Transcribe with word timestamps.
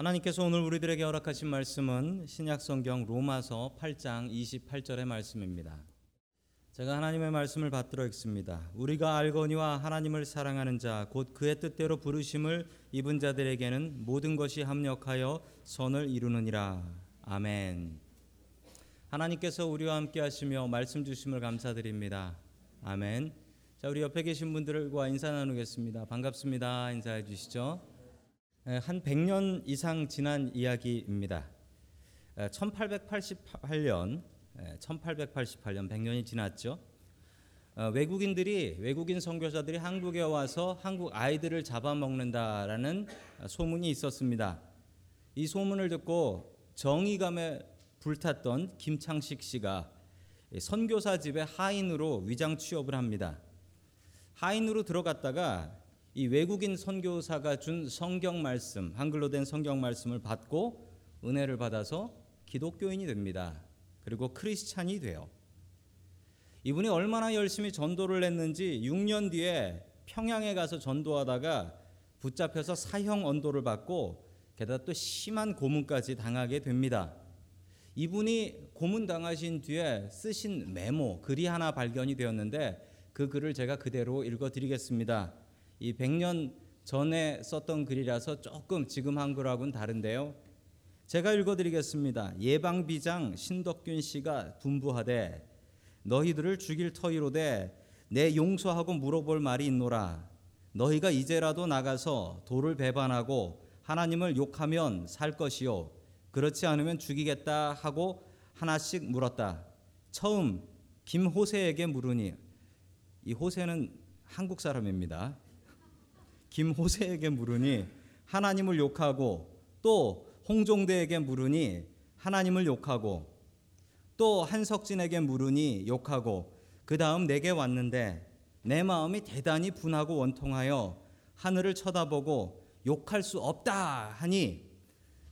하나님께서 0.00 0.42
오늘 0.42 0.60
우리들에게 0.60 1.02
허락하신 1.02 1.46
말씀은 1.48 2.24
신약 2.26 2.62
성경 2.62 3.04
로마서 3.04 3.76
8장 3.78 4.32
28절의 4.32 5.04
말씀입니다. 5.04 5.78
제가 6.72 6.96
하나님의 6.96 7.30
말씀을 7.30 7.68
받들어 7.68 8.06
읽습니다. 8.06 8.70
우리가 8.72 9.18
알거니와 9.18 9.76
하나님을 9.76 10.24
사랑하는 10.24 10.78
자 10.78 11.06
곧 11.10 11.34
그의 11.34 11.60
뜻대로 11.60 11.98
부르심을 11.98 12.66
입은 12.92 13.18
자들에게는 13.18 14.06
모든 14.06 14.36
것이 14.36 14.62
합력하여 14.62 15.44
선을 15.64 16.08
이루느니라. 16.08 16.82
아멘. 17.20 18.00
하나님께서 19.08 19.66
우리와 19.66 19.96
함께 19.96 20.20
하시며 20.20 20.66
말씀 20.66 21.04
주심을 21.04 21.40
감사드립니다. 21.40 22.38
아멘. 22.82 23.34
자, 23.76 23.90
우리 23.90 24.00
옆에 24.00 24.22
계신 24.22 24.54
분들과 24.54 25.08
인사 25.08 25.30
나누겠습니다. 25.30 26.06
반갑습니다. 26.06 26.90
인사해 26.92 27.22
주시죠. 27.22 27.89
한 28.78 29.02
100년 29.02 29.62
이상 29.66 30.06
지난 30.06 30.48
이야기입니다. 30.54 31.44
1888년 32.36 34.22
1888년 34.78 35.88
100년이 35.90 36.24
지났죠. 36.24 36.78
어, 37.74 37.90
외국인들이 37.92 38.76
외국인 38.78 39.18
선교사들이 39.18 39.78
한국에 39.78 40.20
와서 40.20 40.78
한국 40.82 41.10
아이들을 41.12 41.64
잡아먹는다라는 41.64 43.08
소문이 43.48 43.90
있었습니다. 43.90 44.60
이 45.34 45.48
소문을 45.48 45.88
듣고 45.88 46.56
정의감에 46.76 47.62
불탔던 47.98 48.78
김창식 48.78 49.42
씨가 49.42 49.90
선교사 50.60 51.16
집에 51.16 51.40
하인으로 51.40 52.18
위장 52.18 52.56
취업을 52.56 52.94
합니다. 52.94 53.40
하인으로 54.34 54.84
들어갔다가 54.84 55.79
이 56.12 56.26
외국인 56.26 56.76
선교사가 56.76 57.56
준 57.56 57.88
성경 57.88 58.42
말씀, 58.42 58.92
한글로 58.96 59.28
된 59.28 59.44
성경 59.44 59.80
말씀을 59.80 60.18
받고 60.18 60.90
은혜를 61.24 61.56
받아서 61.56 62.12
기독교인이 62.46 63.06
됩니다. 63.06 63.62
그리고 64.02 64.34
크리스찬이 64.34 64.98
돼요. 64.98 65.28
이분이 66.64 66.88
얼마나 66.88 67.32
열심히 67.32 67.70
전도를 67.70 68.24
했는지 68.24 68.80
6년 68.82 69.30
뒤에 69.30 69.84
평양에 70.06 70.52
가서 70.54 70.80
전도하다가 70.80 71.78
붙잡혀서 72.18 72.74
사형 72.74 73.24
언도를 73.24 73.62
받고 73.62 74.28
게다가 74.56 74.84
또 74.84 74.92
심한 74.92 75.54
고문까지 75.54 76.16
당하게 76.16 76.58
됩니다. 76.58 77.14
이분이 77.94 78.72
고문 78.74 79.06
당하신 79.06 79.60
뒤에 79.60 80.08
쓰신 80.10 80.74
메모 80.74 81.22
글이 81.22 81.46
하나 81.46 81.70
발견이 81.70 82.16
되었는데 82.16 82.88
그 83.12 83.28
글을 83.28 83.54
제가 83.54 83.76
그대로 83.76 84.24
읽어 84.24 84.50
드리겠습니다. 84.50 85.39
이 85.82 85.94
100년 85.94 86.52
전에 86.84 87.42
썼던 87.42 87.86
글이라서 87.86 88.42
조금 88.42 88.86
지금 88.86 89.16
한글하고는 89.16 89.72
다른데요. 89.72 90.34
제가 91.06 91.32
읽어드리겠습니다. 91.32 92.38
예방비장 92.38 93.34
신덕균 93.34 94.02
씨가 94.02 94.58
분부하되 94.58 95.42
너희들을 96.02 96.58
죽일 96.58 96.92
터이로되 96.92 97.74
내 98.08 98.36
용서하고 98.36 98.92
물어볼 98.92 99.40
말이 99.40 99.64
있노라. 99.66 100.28
너희가 100.72 101.10
이제라도 101.10 101.66
나가서 101.66 102.42
돌을 102.46 102.76
배반하고 102.76 103.66
하나님을 103.82 104.36
욕하면 104.36 105.06
살 105.06 105.32
것이요. 105.32 105.90
그렇지 106.30 106.66
않으면 106.66 106.98
죽이겠다 106.98 107.72
하고 107.72 108.30
하나씩 108.52 109.10
물었다. 109.10 109.64
처음 110.10 110.62
김호세에게 111.06 111.86
물으니 111.86 112.34
이 113.24 113.32
호세는 113.32 113.98
한국 114.24 114.60
사람입니다. 114.60 115.38
김호세에게 116.50 117.30
물으니 117.30 117.86
하나님을 118.26 118.78
욕하고 118.78 119.50
또 119.82 120.26
홍종대에게 120.48 121.20
물으니 121.20 121.84
하나님을 122.16 122.66
욕하고 122.66 123.26
또 124.16 124.44
한석진에게 124.44 125.20
물으니 125.20 125.86
욕하고 125.86 126.52
그 126.84 126.98
다음 126.98 127.26
내게 127.26 127.50
왔는데 127.50 128.26
내 128.62 128.82
마음이 128.82 129.22
대단히 129.22 129.70
분하고 129.70 130.16
원통하여 130.16 131.00
하늘을 131.34 131.74
쳐다보고 131.74 132.60
욕할 132.86 133.22
수 133.22 133.38
없다 133.38 134.10
하니 134.16 134.68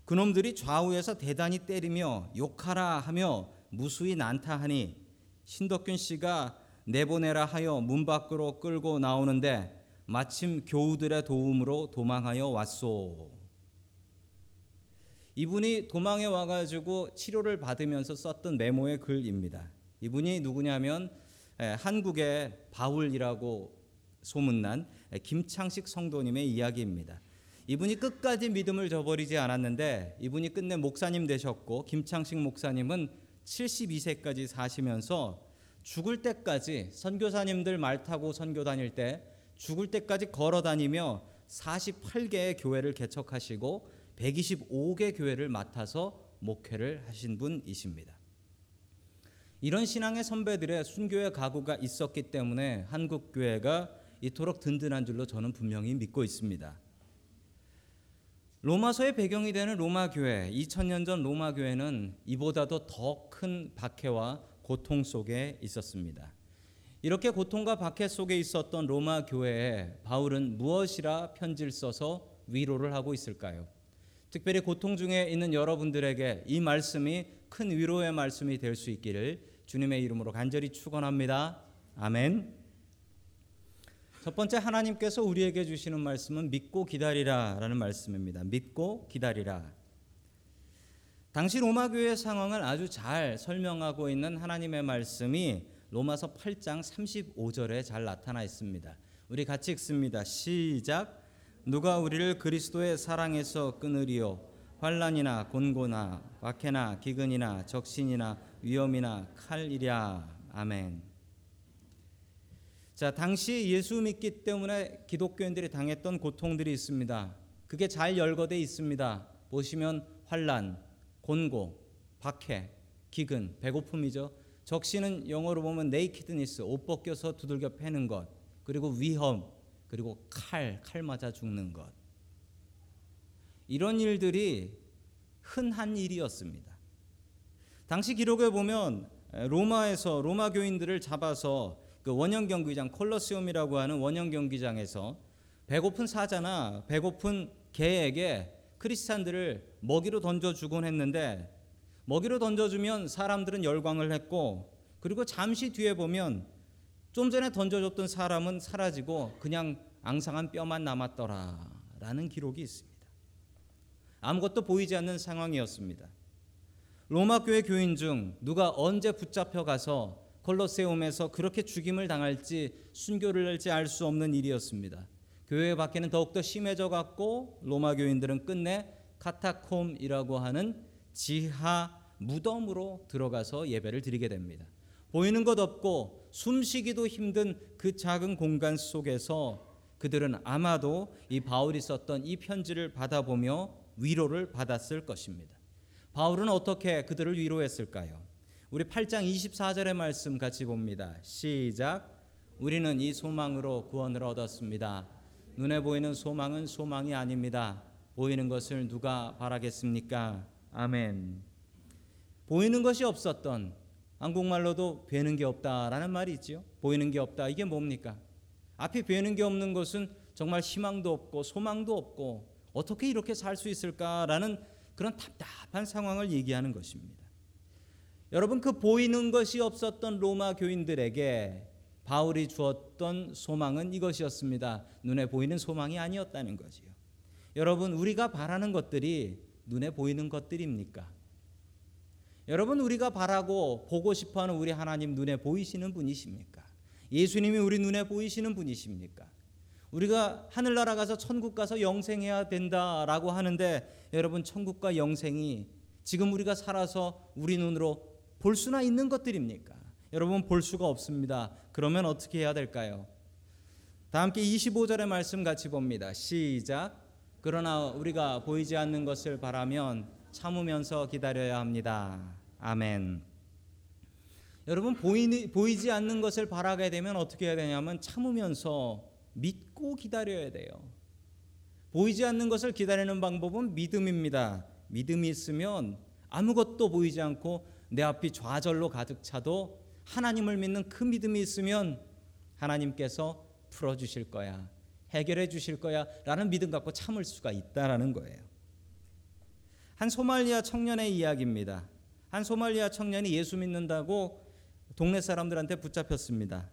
그놈들이 0.06 0.54
좌우에서 0.54 1.18
대단히 1.18 1.58
때리며 1.58 2.30
욕하라 2.36 3.00
하며 3.00 3.50
무수히 3.70 4.16
난타하니 4.16 4.96
신덕균 5.44 5.98
씨가 5.98 6.56
내보내라 6.84 7.44
하여 7.44 7.80
문 7.80 8.06
밖으로 8.06 8.60
끌고 8.60 8.98
나오는데 8.98 9.77
마침 10.10 10.64
교우들의 10.64 11.26
도움으로 11.26 11.90
도망하여 11.90 12.48
왔소. 12.48 13.30
이분이 15.34 15.88
도망해 15.88 16.24
와가지고 16.24 17.14
치료를 17.14 17.60
받으면서 17.60 18.14
썼던 18.14 18.56
메모의 18.56 19.00
글입니다. 19.00 19.70
이분이 20.00 20.40
누구냐면 20.40 21.10
한국의 21.58 22.56
바울이라고 22.70 23.76
소문난 24.22 24.88
김창식 25.22 25.86
성도님의 25.86 26.48
이야기입니다. 26.52 27.20
이분이 27.66 27.96
끝까지 27.96 28.48
믿음을 28.48 28.88
저버리지 28.88 29.36
않았는데 29.36 30.16
이분이 30.22 30.54
끝내 30.54 30.76
목사님 30.76 31.26
되셨고 31.26 31.84
김창식 31.84 32.38
목사님은 32.38 33.10
72세까지 33.44 34.46
사시면서 34.46 35.46
죽을 35.82 36.22
때까지 36.22 36.88
선교사님들 36.92 37.76
말 37.76 38.04
타고 38.04 38.32
선교 38.32 38.64
다닐 38.64 38.94
때 38.94 39.22
죽을 39.58 39.90
때까지 39.90 40.32
걸어 40.32 40.62
다니며 40.62 41.22
48개의 41.48 42.56
교회를 42.58 42.94
개척하시고 42.94 43.88
125개 44.16 45.16
교회를 45.16 45.48
맡아서 45.48 46.20
목회를 46.40 47.04
하신 47.08 47.36
분이십니다. 47.38 48.16
이런 49.60 49.86
신앙의 49.86 50.22
선배들의 50.22 50.84
순교의 50.84 51.32
각오가 51.32 51.74
있었기 51.76 52.30
때문에 52.30 52.86
한국 52.88 53.32
교회가 53.32 53.90
이토록 54.20 54.60
든든한 54.60 55.04
줄로 55.04 55.26
저는 55.26 55.52
분명히 55.52 55.94
믿고 55.94 56.24
있습니다. 56.24 56.80
로마서의 58.62 59.14
배경이 59.14 59.52
되는 59.52 59.76
로마 59.76 60.10
교회, 60.10 60.50
2000년 60.50 61.06
전 61.06 61.22
로마 61.22 61.54
교회는 61.54 62.16
이보다도 62.26 62.86
더 62.86 63.28
큰 63.30 63.70
박해와 63.76 64.42
고통 64.62 65.04
속에 65.04 65.58
있었습니다. 65.62 66.32
이렇게 67.00 67.30
고통과 67.30 67.76
박해 67.76 68.08
속에 68.08 68.36
있었던 68.38 68.86
로마 68.86 69.24
교회에 69.24 70.00
바울은 70.02 70.58
무엇이라 70.58 71.32
편지를 71.34 71.70
써서 71.70 72.28
위로를 72.48 72.92
하고 72.92 73.14
있을까요? 73.14 73.68
특별히 74.30 74.60
고통 74.60 74.96
중에 74.96 75.28
있는 75.30 75.54
여러분들에게 75.54 76.44
이 76.46 76.60
말씀이 76.60 77.26
큰 77.48 77.70
위로의 77.70 78.12
말씀이 78.12 78.58
될 78.58 78.74
수 78.74 78.90
있기를 78.90 79.40
주님의 79.66 80.02
이름으로 80.02 80.32
간절히 80.32 80.70
축원합니다. 80.70 81.62
아멘. 81.96 82.54
첫 84.22 84.34
번째 84.34 84.56
하나님께서 84.58 85.22
우리에게 85.22 85.64
주시는 85.64 86.00
말씀은 86.00 86.50
믿고 86.50 86.84
기다리라라는 86.84 87.76
말씀입니다. 87.76 88.42
믿고 88.44 89.06
기다리라. 89.08 89.72
당시 91.32 91.60
로마 91.60 91.88
교회의 91.88 92.16
상황을 92.16 92.62
아주 92.64 92.88
잘 92.88 93.38
설명하고 93.38 94.10
있는 94.10 94.36
하나님의 94.36 94.82
말씀이 94.82 95.62
로마서 95.90 96.34
8장 96.34 96.82
35절에 96.82 97.82
잘 97.82 98.04
나타나 98.04 98.42
있습니다. 98.42 98.94
우리 99.30 99.46
같이 99.46 99.72
읽습니다. 99.72 100.22
시작. 100.22 101.22
누가 101.64 101.98
우리를 101.98 102.38
그리스도의 102.38 102.98
사랑에서 102.98 103.78
끊으리요 103.78 104.38
환란이나 104.80 105.48
곤고나 105.48 106.22
박해나 106.42 107.00
기근이나 107.00 107.64
적신이나 107.64 108.38
위험이나 108.60 109.28
칼이랴. 109.34 110.28
아멘. 110.52 111.02
자, 112.94 113.10
당시 113.10 113.70
예수 113.70 114.02
믿기 114.02 114.42
때문에 114.42 115.04
기독교인들이 115.06 115.70
당했던 115.70 116.18
고통들이 116.18 116.70
있습니다. 116.72 117.34
그게 117.66 117.88
잘 117.88 118.18
열거돼 118.18 118.58
있습니다. 118.58 119.26
보시면 119.48 120.06
환란, 120.26 120.82
곤고, 121.22 121.80
박해, 122.18 122.70
기근, 123.10 123.56
배고픔이죠. 123.60 124.37
적시는 124.68 125.30
영어로 125.30 125.62
보면 125.62 125.88
nakedness, 125.88 126.60
옷 126.60 126.84
벗겨서 126.84 127.38
두들겨 127.38 127.70
패는 127.70 128.06
것, 128.06 128.28
그리고 128.64 128.90
위험, 128.90 129.50
그리고 129.88 130.22
칼, 130.28 130.78
칼 130.84 131.02
맞아 131.02 131.32
죽는 131.32 131.72
것. 131.72 131.90
이런 133.66 133.98
일들이 133.98 134.78
흔한 135.40 135.96
일이었습니다. 135.96 136.70
당시 137.86 138.14
기록에 138.14 138.50
보면 138.50 139.08
로마에서 139.32 140.20
로마 140.20 140.52
교인들을 140.52 141.00
잡아서 141.00 141.80
그 142.02 142.14
원형 142.14 142.46
경기장 142.48 142.90
콜로세움이라고 142.90 143.78
하는 143.78 143.98
원형 144.00 144.28
경기장에서 144.28 145.18
배고픈 145.66 146.06
사자나 146.06 146.84
배고픈 146.86 147.50
개에게 147.72 148.52
크리스찬들을 148.76 149.78
먹이로 149.80 150.20
던져 150.20 150.52
주곤 150.52 150.84
했는데 150.84 151.57
먹이로 152.08 152.38
던져주면 152.38 153.06
사람들은 153.06 153.64
열광을 153.64 154.12
했고 154.12 154.72
그리고 154.98 155.26
잠시 155.26 155.70
뒤에 155.70 155.92
보면 155.92 156.46
좀 157.12 157.30
전에 157.30 157.52
던져줬던 157.52 158.08
사람은 158.08 158.60
사라지고 158.60 159.36
그냥 159.38 159.78
앙상한 160.02 160.50
뼈만 160.50 160.84
남았더라라는 160.84 162.30
기록이 162.30 162.62
있습니다. 162.62 163.06
아무것도 164.22 164.62
보이지 164.62 164.96
않는 164.96 165.18
상황이었습니다. 165.18 166.08
로마 167.08 167.40
교회 167.40 167.60
교인 167.60 167.94
중 167.94 168.34
누가 168.40 168.72
언제 168.74 169.12
붙잡혀 169.12 169.64
가서 169.64 170.24
콜로세움에서 170.44 171.28
그렇게 171.28 171.60
죽임을 171.60 172.08
당할지 172.08 172.72
순교를 172.94 173.46
할지 173.46 173.70
알 173.70 173.86
수 173.86 174.06
없는 174.06 174.32
일이었습니다. 174.34 175.06
교회 175.46 175.74
밖에는 175.74 176.08
더욱더 176.08 176.40
심해져 176.40 176.88
갔고 176.88 177.60
로마 177.62 177.94
교인들은 177.94 178.46
끝내 178.46 178.88
카타콤이라고 179.18 180.38
하는 180.38 180.87
지하 181.18 181.90
무덤으로 182.18 183.04
들어가서 183.08 183.68
예배를 183.68 184.02
드리게 184.02 184.28
됩니다. 184.28 184.64
보이는 185.10 185.42
것 185.42 185.58
없고 185.58 186.28
숨쉬기도 186.30 187.08
힘든 187.08 187.58
그 187.76 187.96
작은 187.96 188.36
공간 188.36 188.76
속에서 188.76 189.66
그들은 189.98 190.36
아마도 190.44 191.12
이 191.28 191.40
바울이 191.40 191.80
썼던 191.80 192.24
이 192.24 192.36
편지를 192.36 192.92
받아보며 192.92 193.74
위로를 193.96 194.52
받았을 194.52 195.06
것입니다. 195.06 195.56
바울은 196.12 196.48
어떻게 196.48 197.04
그들을 197.04 197.36
위로했을까요? 197.36 198.22
우리 198.70 198.84
8장 198.84 199.28
24절의 199.28 199.94
말씀 199.94 200.38
같이 200.38 200.64
봅니다. 200.66 201.16
시작. 201.22 202.16
우리는 202.60 203.00
이 203.00 203.12
소망으로 203.12 203.88
구원을 203.88 204.22
얻었습니다. 204.22 205.08
눈에 205.56 205.80
보이는 205.80 206.14
소망은 206.14 206.68
소망이 206.68 207.12
아닙니다. 207.12 207.82
보이는 208.14 208.48
것을 208.48 208.86
누가 208.86 209.34
바라겠습니까? 209.36 210.57
아멘. 210.78 211.42
보이는 212.46 212.84
것이 212.84 213.02
없었던 213.02 213.74
한국말로도 214.20 215.06
뵈는 215.06 215.34
게 215.34 215.42
없다라는 215.42 216.08
말이 216.08 216.32
있지요. 216.34 216.62
보이는 216.80 217.10
게 217.10 217.18
없다. 217.18 217.48
이게 217.48 217.64
뭡니까? 217.64 218.16
앞이 218.76 219.02
뵈는 219.02 219.34
게 219.34 219.42
없는 219.42 219.72
것은 219.72 220.08
정말 220.34 220.60
희망도 220.60 221.12
없고 221.12 221.42
소망도 221.42 221.96
없고 221.96 222.54
어떻게 222.72 223.10
이렇게 223.10 223.34
살 223.34 223.56
수 223.56 223.68
있을까라는 223.68 224.62
그런 224.94 225.16
답답한 225.16 225.84
상황을 225.84 226.30
얘기하는 226.30 226.70
것입니다. 226.70 227.24
여러분 228.30 228.60
그 228.60 228.78
보이는 228.78 229.32
것이 229.32 229.60
없었던 229.60 230.20
로마 230.20 230.52
교인들에게 230.52 231.66
바울이 232.04 232.46
주었던 232.46 233.32
소망은 233.34 233.94
이것이었습니다. 233.94 234.86
눈에 235.02 235.26
보이는 235.26 235.58
소망이 235.58 235.98
아니었다는 235.98 236.56
거지요. 236.56 236.86
여러분 237.56 237.94
우리가 237.94 238.30
바라는 238.30 238.70
것들이 238.70 239.47
눈에 239.68 239.90
보이는 239.90 240.28
것들입니까? 240.28 241.08
여러분 242.48 242.80
우리가 242.80 243.10
바라고 243.10 243.86
보고 243.88 244.14
싶어하는 244.14 244.54
우리 244.54 244.70
하나님 244.70 245.14
눈에 245.14 245.36
보이시는 245.36 245.92
분이십니까? 245.92 246.64
예수님이 247.12 247.58
우리 247.58 247.78
눈에 247.78 248.04
보이시는 248.04 248.54
분이십니까? 248.54 249.30
우리가 249.90 250.48
하늘나라 250.50 250.94
가서 250.94 251.16
천국 251.16 251.54
가서 251.54 251.80
영생해야 251.80 252.48
된다라고 252.48 253.30
하는데 253.30 254.08
여러분 254.12 254.44
천국과 254.44 254.96
영생이 254.96 255.66
지금 256.04 256.32
우리가 256.32 256.54
살아서 256.54 257.30
우리 257.34 257.58
눈으로 257.58 258.06
볼 258.38 258.56
수나 258.56 258.82
있는 258.82 259.08
것들입니까? 259.08 259.74
여러분 260.14 260.46
볼 260.46 260.62
수가 260.62 260.86
없습니다. 260.86 261.54
그러면 261.72 262.06
어떻게 262.06 262.40
해야 262.40 262.54
될까요? 262.54 263.06
다 264.10 264.22
함께 264.22 264.40
25절의 264.40 265.06
말씀 265.06 265.44
같이 265.44 265.68
봅니다. 265.68 266.14
시작. 266.14 267.07
그러나 267.40 267.86
우리가 267.86 268.42
보이지 268.42 268.76
않는 268.76 269.04
것을 269.04 269.38
바라면 269.38 270.08
참으면서 270.32 271.08
기다려야 271.08 271.60
합니다. 271.60 272.34
아멘. 272.58 273.22
여러분 274.66 274.94
보이, 274.94 275.46
보이지 275.50 275.90
않는 275.90 276.20
것을 276.20 276.46
바라게 276.46 276.90
되면 276.90 277.16
어떻게 277.16 277.46
해야 277.46 277.56
되냐면 277.56 278.00
참으면서 278.00 279.04
믿고 279.34 279.94
기다려야 279.94 280.50
돼요. 280.50 280.68
보이지 281.92 282.24
않는 282.24 282.48
것을 282.48 282.72
기다리는 282.72 283.20
방법은 283.20 283.74
믿음입니다. 283.74 284.66
믿음이 284.88 285.28
있으면 285.28 285.96
아무것도 286.28 286.90
보이지 286.90 287.20
않고 287.20 287.66
내 287.88 288.02
앞이 288.02 288.32
좌절로 288.32 288.88
가득 288.88 289.22
차도 289.22 289.80
하나님을 290.04 290.56
믿는 290.56 290.88
그 290.88 291.04
믿음이 291.04 291.40
있으면 291.40 292.00
하나님께서 292.56 293.44
풀어 293.70 293.96
주실 293.96 294.30
거야. 294.30 294.68
해결해 295.10 295.48
주실 295.48 295.78
거야라는 295.80 296.50
믿음 296.50 296.70
갖고 296.70 296.92
참을 296.92 297.24
수가 297.24 297.52
있다라는 297.52 298.12
거예요. 298.12 298.38
한 299.96 300.10
소말리아 300.10 300.62
청년의 300.62 301.16
이야기입니다. 301.16 301.88
한 302.30 302.44
소말리아 302.44 302.90
청년이 302.90 303.32
예수 303.32 303.56
믿는다고 303.56 304.46
동네 304.94 305.20
사람들한테 305.20 305.76
붙잡혔습니다. 305.76 306.70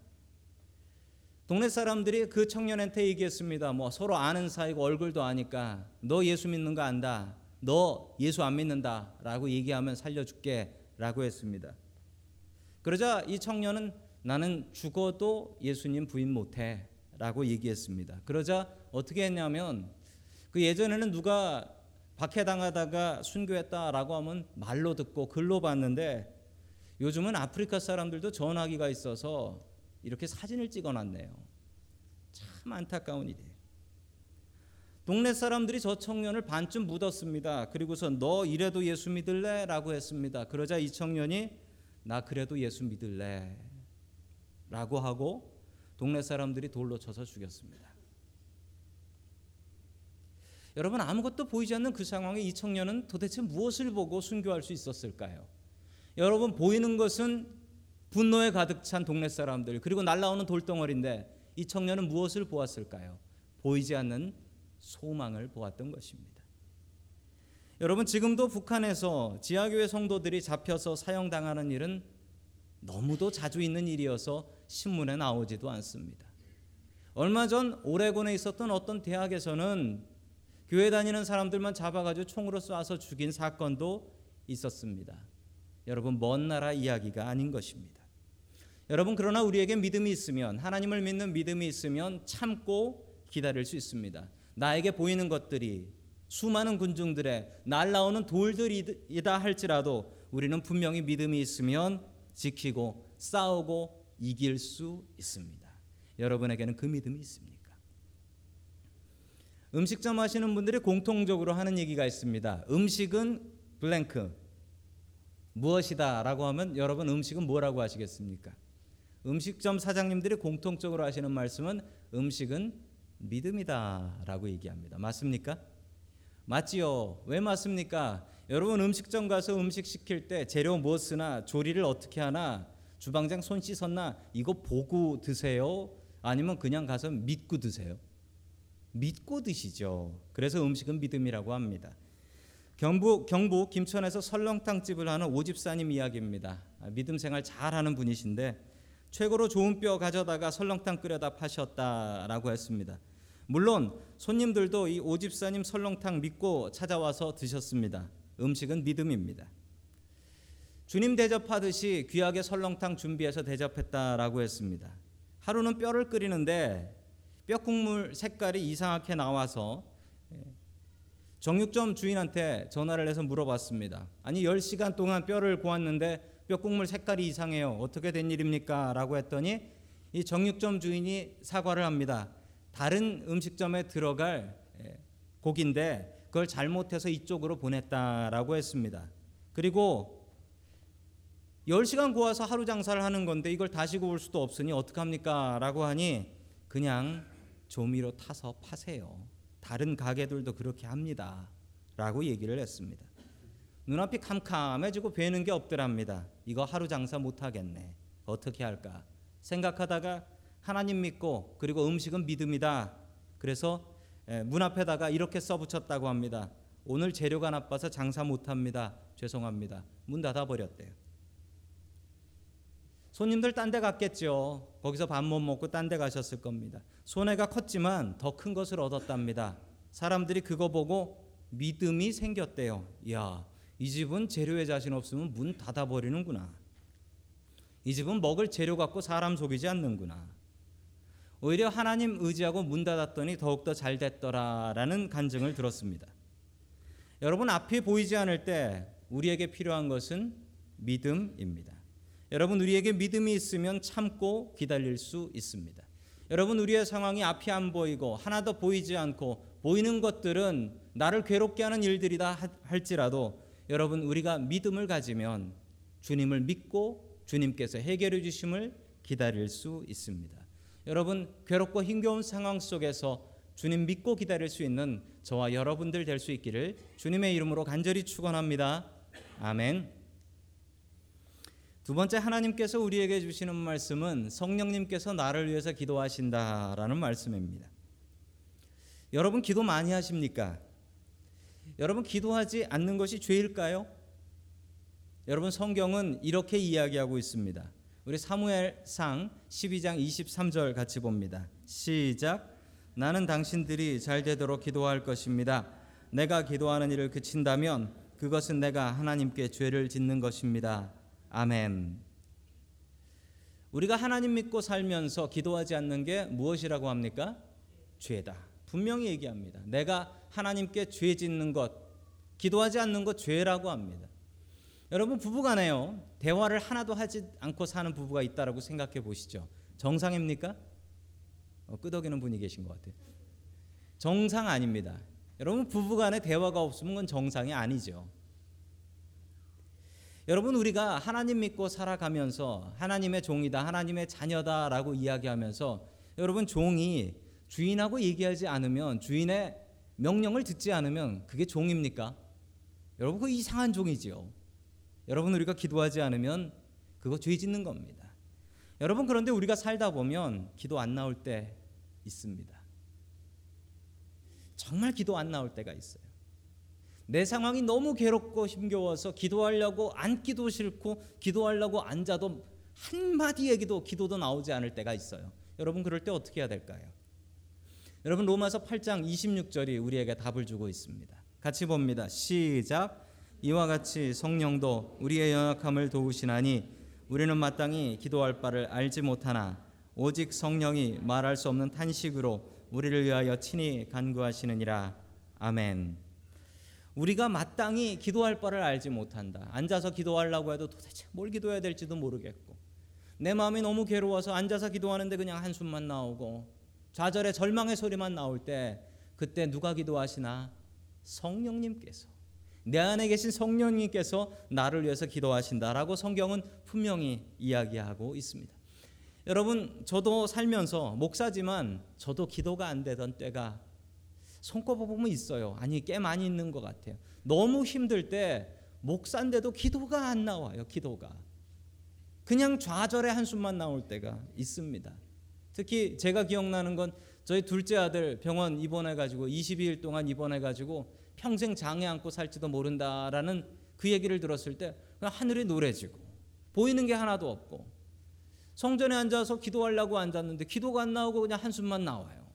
동네 1.47 1.69
사람들이 1.69 2.27
그 2.27 2.47
청년한테 2.47 3.05
얘기했습니다. 3.07 3.71
뭐 3.73 3.91
서로 3.91 4.17
아는 4.17 4.49
사이고 4.49 4.81
얼굴도 4.83 5.21
아니까 5.21 5.87
너 6.01 6.25
예수 6.25 6.47
믿는 6.47 6.73
거 6.73 6.81
안다. 6.81 7.35
너 7.59 8.15
예수 8.19 8.43
안 8.43 8.55
믿는다라고 8.55 9.49
얘기하면 9.49 9.95
살려줄게라고 9.95 11.23
했습니다. 11.23 11.73
그러자 12.81 13.21
이 13.27 13.39
청년은 13.39 13.93
나는 14.23 14.67
죽어도 14.71 15.57
예수님 15.61 16.07
부인 16.07 16.31
못해 16.31 16.87
라고 17.17 17.45
얘기했습니다. 17.45 18.21
그러자 18.25 18.67
어떻게 18.91 19.25
했냐면 19.25 19.91
그 20.51 20.61
예전에는 20.61 21.11
누가 21.11 21.71
박해당하다가 22.17 23.23
순교했다라고 23.23 24.15
하면 24.15 24.47
말로 24.55 24.95
듣고 24.95 25.27
글로 25.27 25.59
봤는데 25.59 26.33
요즘은 27.01 27.35
아프리카 27.35 27.79
사람들도 27.79 28.31
전화기가 28.31 28.87
있어서 28.89 29.61
이렇게 30.01 30.27
사진을 30.27 30.69
찍어놨네요. 30.69 31.29
참 32.31 32.73
안타까운 32.73 33.29
일이에요. 33.29 33.55
동네 35.05 35.33
사람들이 35.33 35.79
저 35.79 35.95
청년을 35.95 36.43
반쯤 36.43 36.87
묻었습니다. 36.87 37.69
그리고서 37.69 38.09
너 38.09 38.45
이래도 38.45 38.83
예수 38.85 39.09
믿을래?라고 39.09 39.93
했습니다. 39.93 40.45
그러자 40.45 40.77
이 40.77 40.89
청년이 40.91 41.51
나 42.03 42.21
그래도 42.21 42.57
예수 42.59 42.83
믿을래. 42.83 43.55
라고 44.69 44.99
하고 44.99 45.54
동네 45.97 46.21
사람들이 46.21 46.69
돌로 46.69 46.97
쳐서 46.97 47.25
죽였습니다. 47.25 47.95
여러분 50.77 50.99
아무것도 50.99 51.47
보이지 51.47 51.73
않는 51.75 51.93
그 51.93 52.03
상황에 52.03 52.41
이 52.41 52.53
청년은 52.53 53.07
도대체 53.07 53.41
무엇을 53.41 53.91
보고 53.91 54.19
순교할 54.19 54.61
수 54.61 54.73
있었을까요? 54.73 55.47
여러분 56.17 56.53
보이는 56.53 56.97
것은 56.97 57.47
분노에 58.09 58.51
가득 58.51 58.83
찬 58.83 59.05
동네 59.05 59.29
사람들 59.29 59.79
그리고 59.81 60.03
날라오는 60.03 60.45
돌덩어리인데 60.45 61.33
이 61.55 61.65
청년은 61.65 62.07
무엇을 62.09 62.45
보았을까요? 62.45 63.17
보이지 63.61 63.95
않는 63.95 64.33
소망을 64.79 65.47
보았던 65.47 65.91
것입니다. 65.91 66.43
여러분 67.81 68.05
지금도 68.05 68.47
북한에서 68.47 69.39
지하교회 69.41 69.87
성도들이 69.87 70.41
잡혀서 70.41 70.95
사형당하는 70.95 71.71
일은 71.71 72.03
너무도 72.81 73.31
자주 73.31 73.61
있는 73.61 73.87
일이어서 73.87 74.47
신문에 74.67 75.15
나오지도 75.15 75.69
않습니다. 75.69 76.25
얼마 77.13 77.47
전 77.47 77.79
오레곤에 77.83 78.33
있었던 78.33 78.71
어떤 78.71 79.01
대학에서는 79.01 80.03
교회 80.67 80.89
다니는 80.89 81.23
사람들만 81.23 81.73
잡아가지고 81.73 82.25
총으로 82.25 82.59
쏴서 82.59 82.99
죽인 82.99 83.31
사건도 83.31 84.11
있었습니다. 84.47 85.15
여러분 85.87 86.19
먼 86.19 86.47
나라 86.47 86.73
이야기가 86.73 87.27
아닌 87.27 87.51
것입니다. 87.51 88.01
여러분 88.89 89.15
그러나 89.15 89.43
우리에게 89.43 89.75
믿음이 89.75 90.11
있으면 90.11 90.59
하나님을 90.59 91.01
믿는 91.01 91.33
믿음이 91.33 91.65
있으면 91.67 92.25
참고 92.25 93.05
기다릴 93.29 93.65
수 93.65 93.75
있습니다. 93.75 94.27
나에게 94.55 94.91
보이는 94.91 95.29
것들이 95.29 95.87
수많은 96.27 96.77
군중들의 96.77 97.61
날라오는 97.65 98.25
돌들이다 98.25 99.37
할지라도 99.37 100.11
우리는 100.31 100.61
분명히 100.61 101.01
믿음이 101.01 101.39
있으면 101.39 102.03
지키고 102.33 103.09
싸우고 103.17 104.04
이길 104.19 104.57
수 104.57 105.05
있습니다. 105.17 105.65
여러분에게는 106.19 106.75
그 106.75 106.85
믿음이 106.85 107.19
있습니까? 107.19 107.55
음식점 109.73 110.19
하시는 110.19 110.55
분들이 110.55 110.79
공통적으로 110.79 111.53
하는 111.53 111.77
얘기가 111.77 112.05
있습니다. 112.05 112.65
음식은 112.69 113.51
블랭크 113.79 114.33
무엇이다라고 115.53 116.45
하면 116.45 116.77
여러분 116.77 117.09
음식은 117.09 117.45
뭐라고 117.45 117.81
하시겠습니까? 117.81 118.53
음식점 119.25 119.79
사장님들이 119.79 120.35
공통적으로 120.35 121.03
하시는 121.03 121.29
말씀은 121.31 121.81
음식은 122.13 122.73
믿음이다라고 123.17 124.49
얘기합니다. 124.49 124.97
맞습니까? 124.97 125.59
맞지요. 126.45 127.23
왜 127.25 127.39
맞습니까? 127.39 128.27
여러분 128.49 128.79
음식점 128.79 129.27
가서 129.27 129.57
음식 129.59 129.85
시킬 129.85 130.27
때 130.27 130.45
재료 130.45 130.77
뭐 130.77 130.97
쓰나 130.97 131.45
조리를 131.45 131.83
어떻게 131.83 132.21
하나 132.21 132.67
주방장 132.99 133.41
손 133.41 133.61
씻었나 133.61 134.17
이거 134.33 134.53
보고 134.53 135.19
드세요? 135.21 135.89
아니면 136.21 136.57
그냥 136.57 136.85
가서 136.85 137.11
믿고 137.11 137.57
드세요? 137.57 137.97
믿고 138.91 139.41
드시죠. 139.41 140.19
그래서 140.33 140.63
음식은 140.63 140.99
믿음이라고 140.99 141.53
합니다. 141.53 141.95
경북 142.77 143.25
경북 143.25 143.69
김천에서 143.69 144.21
설렁탕 144.21 144.83
집을 144.83 145.07
하는 145.07 145.27
오집사님 145.27 145.91
이야기입니다. 145.91 146.61
아, 146.81 146.89
믿음 146.89 147.17
생활 147.17 147.43
잘하는 147.43 147.95
분이신데 147.95 148.59
최고로 149.11 149.47
좋은 149.47 149.79
뼈 149.79 149.97
가져다가 149.97 150.51
설렁탕 150.51 150.99
끓여다 150.99 151.35
파셨다라고 151.35 152.51
했습니다. 152.51 152.99
물론 153.47 153.97
손님들도 154.17 154.87
이 154.87 154.99
오집사님 154.99 155.63
설렁탕 155.63 156.19
믿고 156.21 156.71
찾아와서 156.71 157.35
드셨습니다. 157.35 158.09
음식은 158.39 158.83
믿음입니다. 158.83 159.47
주님 160.87 161.15
대접하듯이 161.15 162.05
귀하게 162.11 162.43
설렁탕 162.43 162.95
준비해서 162.95 163.41
대접했다라고 163.41 164.41
했습니다. 164.41 164.95
하루는 165.39 165.79
뼈를 165.79 166.09
끓이는데 166.09 166.95
뼈 167.47 167.57
국물 167.57 168.13
색깔이 168.13 168.69
이상하게 168.69 169.15
나와서 169.15 169.83
예, 170.31 170.37
정육점 171.39 171.95
주인한테 171.95 172.69
전화를 172.71 173.07
해서 173.07 173.23
물어봤습니다. 173.23 174.07
아니 174.21 174.43
10시간 174.43 174.95
동안 174.95 175.25
뼈를 175.25 175.59
구웠는데 175.59 176.43
뼈 176.47 176.57
국물 176.57 176.85
색깔이 176.85 177.25
이상해요. 177.27 177.77
어떻게 177.79 178.11
된 178.11 178.29
일입니까? 178.29 178.93
라고 178.93 179.17
했더니 179.17 179.61
이 180.13 180.23
정육점 180.23 180.79
주인이 180.79 181.37
사과를 181.41 181.83
합니다. 181.83 182.29
다른 182.71 183.25
음식점에 183.27 183.83
들어갈 183.83 184.55
예, 184.83 184.99
고기인데 185.41 186.27
그걸 186.27 186.45
잘못해서 186.45 187.09
이쪽으로 187.09 187.57
보냈다라고 187.57 188.55
했습니다. 188.55 189.09
그리고 189.53 190.14
10시간 191.67 192.13
구워서 192.13 192.45
하루 192.45 192.63
장사를 192.63 193.03
하는 193.03 193.25
건데 193.25 193.51
이걸 193.51 193.69
다시 193.69 193.97
구울 193.97 194.19
수도 194.19 194.43
없으니 194.43 194.71
어떡합니까? 194.71 195.57
라고 195.59 195.83
하니 195.83 196.31
그냥 196.67 197.25
조미료 197.67 198.11
타서 198.11 198.53
파세요. 198.61 199.19
다른 199.61 199.95
가게들도 199.95 200.53
그렇게 200.53 200.85
합니다. 200.85 201.49
라고 201.97 202.23
얘기를 202.23 202.59
했습니다. 202.59 203.03
눈앞이 203.87 204.19
캄캄해지고 204.19 205.13
배는 205.13 205.43
게 205.43 205.51
없더랍니다. 205.51 206.27
이거 206.45 206.65
하루 206.65 206.87
장사 206.87 207.17
못 207.17 207.41
하겠네. 207.41 207.95
어떻게 208.25 208.63
할까? 208.63 209.03
생각하다가 209.41 210.23
하나님 210.61 211.01
믿고 211.01 211.55
그리고 211.57 211.87
음식은 211.87 212.27
믿음이다. 212.27 212.93
그래서 213.39 213.91
예, 214.29 214.43
문 214.43 214.61
앞에다가 214.61 215.09
이렇게 215.09 215.39
써붙였다고 215.39 216.09
합니다. 216.09 216.51
오늘 216.85 217.11
재료가 217.11 217.49
나빠서 217.49 217.89
장사 217.89 218.23
못 218.23 218.49
합니다. 218.49 218.95
죄송합니다. 219.15 219.83
문 220.05 220.21
닫아 220.21 220.45
버렸대요. 220.45 221.04
손님들 223.15 223.53
딴 223.53 223.71
데 223.71 223.79
갔겠죠. 223.79 224.67
거기서 224.81 225.05
밥 225.07 225.23
못 225.23 225.39
먹고 225.39 225.69
딴 225.71 225.87
데 225.87 225.97
가셨을 225.97 226.41
겁니다. 226.41 226.81
손해가 227.05 227.45
컸지만 227.45 228.17
더 228.17 228.35
큰 228.35 228.53
것을 228.53 228.81
얻었답니다. 228.81 229.57
사람들이 229.91 230.41
그거 230.41 230.67
보고 230.67 231.23
믿음이 231.51 232.11
생겼대요. 232.11 232.85
야, 233.11 233.45
이 233.79 233.89
집은 233.89 234.27
재료에 234.27 234.65
자신 234.65 234.91
없으면 234.91 235.31
문 235.31 235.57
닫아 235.57 235.85
버리는구나. 235.85 236.53
이 237.85 237.93
집은 237.93 238.19
먹을 238.19 238.51
재료 238.51 238.75
갖고 238.75 238.99
사람 238.99 239.37
속이지 239.37 239.65
않는구나. 239.69 240.27
오히려 241.39 241.69
하나님 241.69 242.17
의지하고 242.19 242.63
문 242.63 242.83
닫았더니 242.83 243.37
더욱더 243.37 243.73
잘 243.73 243.97
됐더라라는 243.97 245.07
간증을 245.09 245.53
들었습니다. 245.53 246.05
여러분 247.21 247.49
앞이 247.49 247.79
보이지 247.79 248.17
않을 248.17 248.43
때 248.43 248.85
우리에게 249.09 249.47
필요한 249.47 249.87
것은 249.87 250.35
믿음입니다. 250.75 251.74
여러분 252.31 252.59
우리에게 252.61 252.91
믿음이 252.93 253.33
있으면 253.33 253.81
참고 253.81 254.55
기다릴 254.55 254.97
수 254.97 255.31
있습니다. 255.33 255.83
여러분 256.31 256.59
우리의 256.59 256.85
상황이 256.85 257.23
앞이 257.23 257.51
안 257.51 257.71
보이고 257.71 258.15
하나도 258.15 258.53
보이지 258.53 258.97
않고 258.97 259.59
보이는 259.61 260.01
것들은 260.01 260.73
나를 260.93 261.23
괴롭게 261.23 261.63
하는 261.63 261.83
일들이다 261.83 262.37
할지라도 262.63 263.43
여러분 263.69 264.01
우리가 264.03 264.39
믿음을 264.39 264.87
가지면 264.87 265.53
주님을 266.01 266.41
믿고 266.41 267.19
주님께서 267.25 267.77
해결해 267.79 268.21
주심을 268.21 268.73
기다릴 269.03 269.49
수 269.49 269.83
있습니다. 269.87 270.35
여러분 270.87 271.33
괴롭고 271.45 271.83
힘겨운 271.83 272.21
상황 272.21 272.59
속에서 272.59 273.27
주님 273.55 273.85
믿고 273.85 274.15
기다릴 274.15 274.49
수 274.49 274.63
있는 274.63 275.01
저와 275.23 275.53
여러분들 275.53 276.05
될 276.05 276.19
수 276.19 276.31
있기를 276.31 276.77
주님의 276.97 277.35
이름으로 277.35 277.63
간절히 277.63 278.03
축원합니다. 278.03 278.89
아멘. 279.39 280.04
두 281.85 281.93
번째 281.93 282.17
하나님께서 282.17 282.79
우리에게 282.79 283.21
주시는 283.21 283.53
말씀은 283.53 284.31
성령님께서 284.31 285.13
나를 285.13 285.47
위해서 285.47 285.71
기도하신다라는 285.71 286.97
말씀입니다. 286.97 287.67
여러분 289.13 289.43
기도 289.43 289.61
많이 289.61 289.91
하십니까? 289.91 290.57
여러분 291.77 292.01
기도하지 292.01 292.65
않는 292.71 292.97
것이 292.97 293.19
죄일까요? 293.19 293.85
여러분 295.27 295.51
성경은 295.51 296.21
이렇게 296.23 296.57
이야기하고 296.57 297.19
있습니다. 297.19 297.71
우리 298.05 298.17
사무엘상 298.17 299.29
12장 299.47 299.99
23절 299.99 300.73
같이 300.73 300.99
봅니다. 300.99 301.47
시작. 301.67 302.49
나는 302.95 303.27
당신들이 303.27 303.99
잘 303.99 304.23
되도록 304.23 304.63
기도할 304.63 305.03
것입니다. 305.03 305.69
내가 306.09 306.45
기도하는 306.45 306.89
일을 306.89 307.11
그친다면 307.11 307.93
그것은 308.17 308.59
내가 308.59 308.91
하나님께 308.91 309.49
죄를 309.49 309.87
짓는 309.87 310.19
것입니다. 310.19 310.91
아멘. 311.35 311.99
우리가 313.73 313.97
하나님 313.97 314.35
믿고 314.35 314.61
살면서 314.61 315.27
기도하지 315.27 315.75
않는 315.75 316.05
게 316.05 316.23
무엇이라고 316.27 316.87
합니까? 316.87 317.37
죄다. 317.99 318.37
분명히 318.65 319.07
얘기합니다. 319.07 319.59
내가 319.65 320.17
하나님께 320.29 320.85
죄 320.85 321.13
짓는 321.13 321.51
것, 321.51 321.73
기도하지 322.37 322.79
않는 322.79 323.03
것 323.03 323.17
죄라고 323.17 323.69
합니다. 323.69 324.07
여러분 324.93 325.19
부부간에요. 325.19 326.01
대화를 326.19 326.57
하나도 326.59 326.93
하지 326.93 327.27
않고 327.41 327.65
사는 327.65 327.93
부부가 327.93 328.21
있다라고 328.21 328.61
생각해 328.61 329.01
보시죠. 329.01 329.45
정상입니까? 329.75 330.55
어, 331.67 331.75
끄덕이는 331.75 332.21
분이 332.21 332.39
계신 332.39 332.63
것 332.63 332.75
같아요. 332.75 332.93
정상 333.97 334.47
아닙니다. 334.47 334.97
여러분 335.41 335.67
부부간에 335.67 336.21
대화가 336.21 336.61
없으면 336.61 336.93
그건 336.93 337.07
정상이 337.07 337.53
아니죠. 337.53 338.07
여러분 340.27 340.55
우리가 340.55 340.97
하나님 340.97 341.41
믿고 341.41 341.69
살아가면서 341.69 342.73
하나님의 342.77 343.21
종이다, 343.21 343.63
하나님의 343.63 344.07
자녀다라고 344.07 344.95
이야기하면서 344.95 345.87
여러분 346.17 346.47
종이 346.47 347.13
주인하고 347.47 348.01
얘기하지 348.01 348.47
않으면 348.47 348.99
주인의 348.99 349.55
명령을 349.97 350.43
듣지 350.43 350.73
않으면 350.73 351.27
그게 351.27 351.45
종입니까? 351.45 352.15
여러분 352.99 353.21
그 353.21 353.29
이상한 353.29 353.71
종이지요. 353.71 354.27
여러분 355.09 355.35
우리가 355.35 355.53
기도하지 355.53 356.01
않으면 356.01 356.51
그거 356.99 357.19
죄 357.19 357.37
짓는 357.37 357.63
겁니다. 357.63 358.09
여러분 358.81 359.05
그런데 359.05 359.29
우리가 359.29 359.55
살다 359.55 359.91
보면 359.91 360.49
기도 360.55 360.79
안 360.79 360.95
나올 360.95 361.13
때 361.13 361.55
있습니다. 362.03 362.55
정말 364.55 364.91
기도 364.91 365.17
안 365.19 365.29
나올 365.29 365.53
때가 365.53 365.71
있어요. 365.71 366.04
내 367.07 367.23
상황이 367.23 367.61
너무 367.61 367.93
괴롭고 367.93 368.47
힘겨워서 368.47 369.13
기도하려고 369.13 369.91
앉기도 369.93 370.49
싫고 370.49 371.03
기도하려고 371.19 371.81
앉아도 371.81 372.43
한마디 372.73 373.49
얘기도 373.49 373.83
기도도 373.83 374.17
나오지 374.17 374.51
않을 374.53 374.73
때가 374.73 374.93
있어요. 374.93 375.31
여러분 375.59 375.83
그럴 375.83 376.03
때 376.03 376.11
어떻게 376.11 376.41
해야 376.41 376.47
될까요? 376.47 376.81
여러분 378.05 378.25
로마서 378.25 378.63
8장 378.63 379.05
26절이 379.05 379.83
우리에게 379.83 380.15
답을 380.15 380.45
주고 380.45 380.67
있습니다. 380.67 381.15
같이 381.39 381.65
봅니다. 381.65 382.07
시작. 382.07 383.05
이와 383.41 383.67
같이 383.67 384.13
성령도 384.13 384.97
우리의 384.99 385.31
연약함을 385.31 385.89
도우시나니 385.89 386.69
우리는 387.07 387.37
마땅히 387.37 387.97
기도할 387.99 388.41
바를 388.41 388.65
알지 388.67 389.01
못하나 389.01 389.63
오직 389.95 390.33
성령이 390.33 390.99
말할 391.01 391.37
수 391.37 391.49
없는 391.49 391.71
탄식으로 391.71 392.41
우리를 392.71 393.05
위하여 393.05 393.37
친히 393.37 393.87
간구하시느니라. 393.89 394.95
아멘. 395.39 396.04
우리가 396.95 397.29
마땅히 397.29 397.97
기도할 397.97 398.39
바를 398.39 398.63
알지 398.63 398.89
못한다. 398.89 399.49
앉아서 399.51 399.91
기도하려고 399.91 400.53
해도 400.53 400.67
도대체 400.67 401.05
뭘 401.11 401.29
기도해야 401.29 401.59
될지도 401.59 401.95
모르겠고 401.95 402.55
내 403.17 403.33
마음이 403.33 403.61
너무 403.61 403.85
괴로워서 403.85 404.33
앉아서 404.33 404.69
기도하는데 404.69 405.15
그냥 405.17 405.43
한숨만 405.43 405.87
나오고 405.87 406.47
좌절의 406.93 407.33
절망의 407.33 407.75
소리만 407.75 408.15
나올 408.15 408.39
때 408.39 408.79
그때 409.15 409.45
누가 409.49 409.73
기도하시나 409.73 410.51
성령님께서 411.03 412.07
내 412.63 412.79
안에 412.79 413.07
계신 413.07 413.29
성령님께서 413.29 414.31
나를 414.49 414.83
위해서 414.83 415.05
기도하신다라고 415.05 415.95
성경은 415.95 416.41
분명히 416.65 417.21
이야기하고 417.37 418.15
있습니다. 418.15 418.53
여러분 419.27 419.81
저도 419.85 420.27
살면서 420.27 420.91
목사지만 420.91 421.83
저도 421.97 422.27
기도가 422.27 422.67
안 422.67 422.83
되던 422.83 423.13
때가 423.13 423.59
손꼽아 424.45 424.85
보면 424.85 425.07
있어요. 425.07 425.55
아니 425.57 425.83
꽤 425.83 425.97
많이 425.97 426.23
있는 426.23 426.51
것 426.51 426.61
같아요. 426.61 426.97
너무 427.23 427.65
힘들 427.65 428.09
때 428.09 428.47
목사인데도 428.81 429.51
기도가 429.51 430.09
안 430.09 430.23
나와요. 430.23 430.67
기도가 430.67 431.17
그냥 432.23 432.59
좌절의 432.59 433.11
한숨만 433.11 433.57
나올 433.57 433.87
때가 433.87 434.19
있습니다. 434.37 434.93
특히 435.53 435.97
제가 435.97 436.25
기억나는 436.25 436.75
건 436.75 436.91
저희 437.23 437.41
둘째 437.41 437.77
아들 437.77 438.19
병원 438.19 438.59
입원해 438.59 438.93
가지고 438.93 439.27
22일 439.27 439.81
동안 439.81 440.07
입원해 440.07 440.39
가지고 440.39 440.93
평생 441.15 441.55
장애 441.55 441.87
안고 441.87 442.11
살지도 442.11 442.47
모른다라는 442.47 443.47
그 443.77 443.89
얘기를 443.89 444.19
들었을 444.19 444.59
때 444.59 444.75
하늘이 445.01 445.45
노래지고 445.45 445.97
보이는 446.53 446.85
게 446.85 446.93
하나도 446.93 447.31
없고 447.31 447.65
성전에 448.53 448.95
앉아서 448.95 449.39
기도하려고 449.39 449.97
앉았는데 449.97 450.45
기도가 450.45 450.83
안 450.83 450.93
나오고 450.93 451.21
그냥 451.21 451.39
한숨만 451.41 451.83
나와요. 451.83 452.27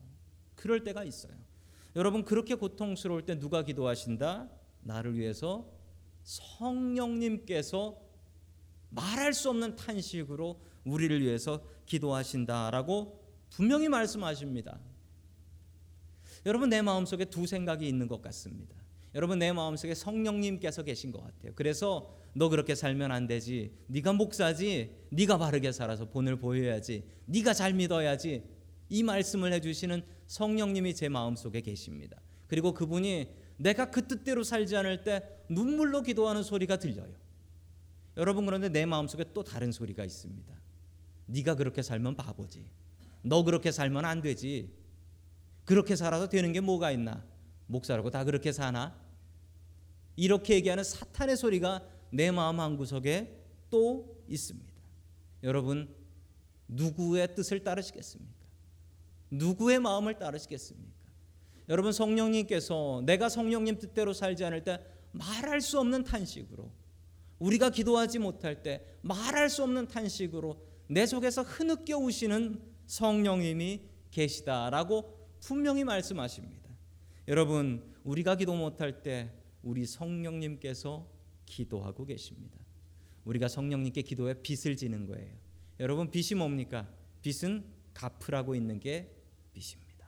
그럴 0.56 0.82
때가 0.82 1.04
있어요. 1.04 1.49
여러분 1.96 2.24
그렇게 2.24 2.54
고통스러울 2.54 3.26
때 3.26 3.38
누가 3.38 3.62
기도하신다? 3.62 4.48
나를 4.82 5.16
위해서 5.16 5.68
성령님께서 6.22 7.98
말할 8.90 9.32
수 9.32 9.50
없는 9.50 9.76
탄식으로 9.76 10.60
우리를 10.84 11.20
위해서 11.22 11.64
기도하신다라고 11.86 13.20
분명히 13.50 13.88
말씀하십니다. 13.88 14.80
여러분 16.46 16.70
내 16.70 16.80
마음속에 16.82 17.24
두 17.26 17.46
생각이 17.46 17.86
있는 17.86 18.08
것 18.08 18.22
같습니다. 18.22 18.76
여러분 19.14 19.40
내 19.40 19.52
마음속에 19.52 19.94
성령님께서 19.94 20.84
계신 20.84 21.10
것 21.10 21.22
같아요. 21.22 21.52
그래서 21.56 22.16
너 22.32 22.48
그렇게 22.48 22.74
살면 22.74 23.10
안 23.10 23.26
되지. 23.26 23.72
네가 23.88 24.12
목사지. 24.12 24.94
네가 25.10 25.38
바르게 25.38 25.72
살아서 25.72 26.08
본을 26.08 26.38
보여야지. 26.38 27.04
네가 27.26 27.52
잘 27.52 27.74
믿어야지. 27.74 28.44
이 28.88 29.02
말씀을 29.02 29.52
해 29.52 29.60
주시는 29.60 30.04
성령님이 30.30 30.94
제 30.94 31.08
마음속에 31.08 31.60
계십니다. 31.60 32.16
그리고 32.46 32.72
그분이 32.72 33.28
내가 33.56 33.90
그 33.90 34.06
뜻대로 34.06 34.44
살지 34.44 34.76
않을 34.76 35.02
때 35.02 35.24
눈물로 35.48 36.02
기도하는 36.02 36.44
소리가 36.44 36.76
들려요. 36.76 37.12
여러분 38.16 38.46
그런데 38.46 38.68
내 38.68 38.86
마음속에 38.86 39.24
또 39.34 39.42
다른 39.42 39.72
소리가 39.72 40.04
있습니다. 40.04 40.54
네가 41.26 41.56
그렇게 41.56 41.82
살면 41.82 42.14
바보지. 42.14 42.64
너 43.22 43.42
그렇게 43.42 43.72
살면 43.72 44.04
안 44.04 44.22
되지. 44.22 44.72
그렇게 45.64 45.96
살아서 45.96 46.28
되는 46.28 46.52
게 46.52 46.60
뭐가 46.60 46.92
있나? 46.92 47.26
목사라고 47.66 48.10
다 48.10 48.22
그렇게 48.22 48.52
사나? 48.52 48.96
이렇게 50.14 50.54
얘기하는 50.54 50.84
사탄의 50.84 51.36
소리가 51.38 51.84
내 52.10 52.30
마음 52.30 52.60
한 52.60 52.76
구석에 52.76 53.36
또 53.68 54.22
있습니다. 54.28 54.72
여러분 55.42 55.92
누구의 56.68 57.34
뜻을 57.34 57.64
따르시겠습니까? 57.64 58.39
누구의 59.30 59.78
마음을 59.78 60.18
따르시겠습니까? 60.18 61.00
여러분 61.68 61.92
성령님께서 61.92 63.02
내가 63.06 63.28
성령님 63.28 63.78
뜻대로 63.78 64.12
살지 64.12 64.44
않을 64.44 64.64
때 64.64 64.80
말할 65.12 65.60
수 65.60 65.78
없는 65.78 66.04
탄식으로 66.04 66.70
우리가 67.38 67.70
기도하지 67.70 68.18
못할 68.18 68.62
때 68.62 68.84
말할 69.02 69.48
수 69.48 69.62
없는 69.62 69.88
탄식으로 69.88 70.60
내 70.88 71.06
속에서 71.06 71.42
흐느껴 71.42 71.96
오시는 71.96 72.60
성령님이 72.86 73.82
계시다라고 74.10 75.16
분명히 75.40 75.84
말씀하십니다. 75.84 76.68
여러분 77.28 77.82
우리가 78.02 78.36
기도 78.36 78.54
못할 78.54 79.02
때 79.02 79.30
우리 79.62 79.86
성령님께서 79.86 81.06
기도하고 81.46 82.04
계십니다. 82.04 82.58
우리가 83.24 83.48
성령님께 83.48 84.02
기도에 84.02 84.34
빚을 84.34 84.76
지는 84.76 85.06
거예요. 85.06 85.36
여러분 85.78 86.10
빚이 86.10 86.34
뭡니까? 86.34 86.88
빚은 87.22 87.64
갚으라고 87.94 88.54
있는 88.54 88.80
게 88.80 89.19
빚입니다. 89.52 90.06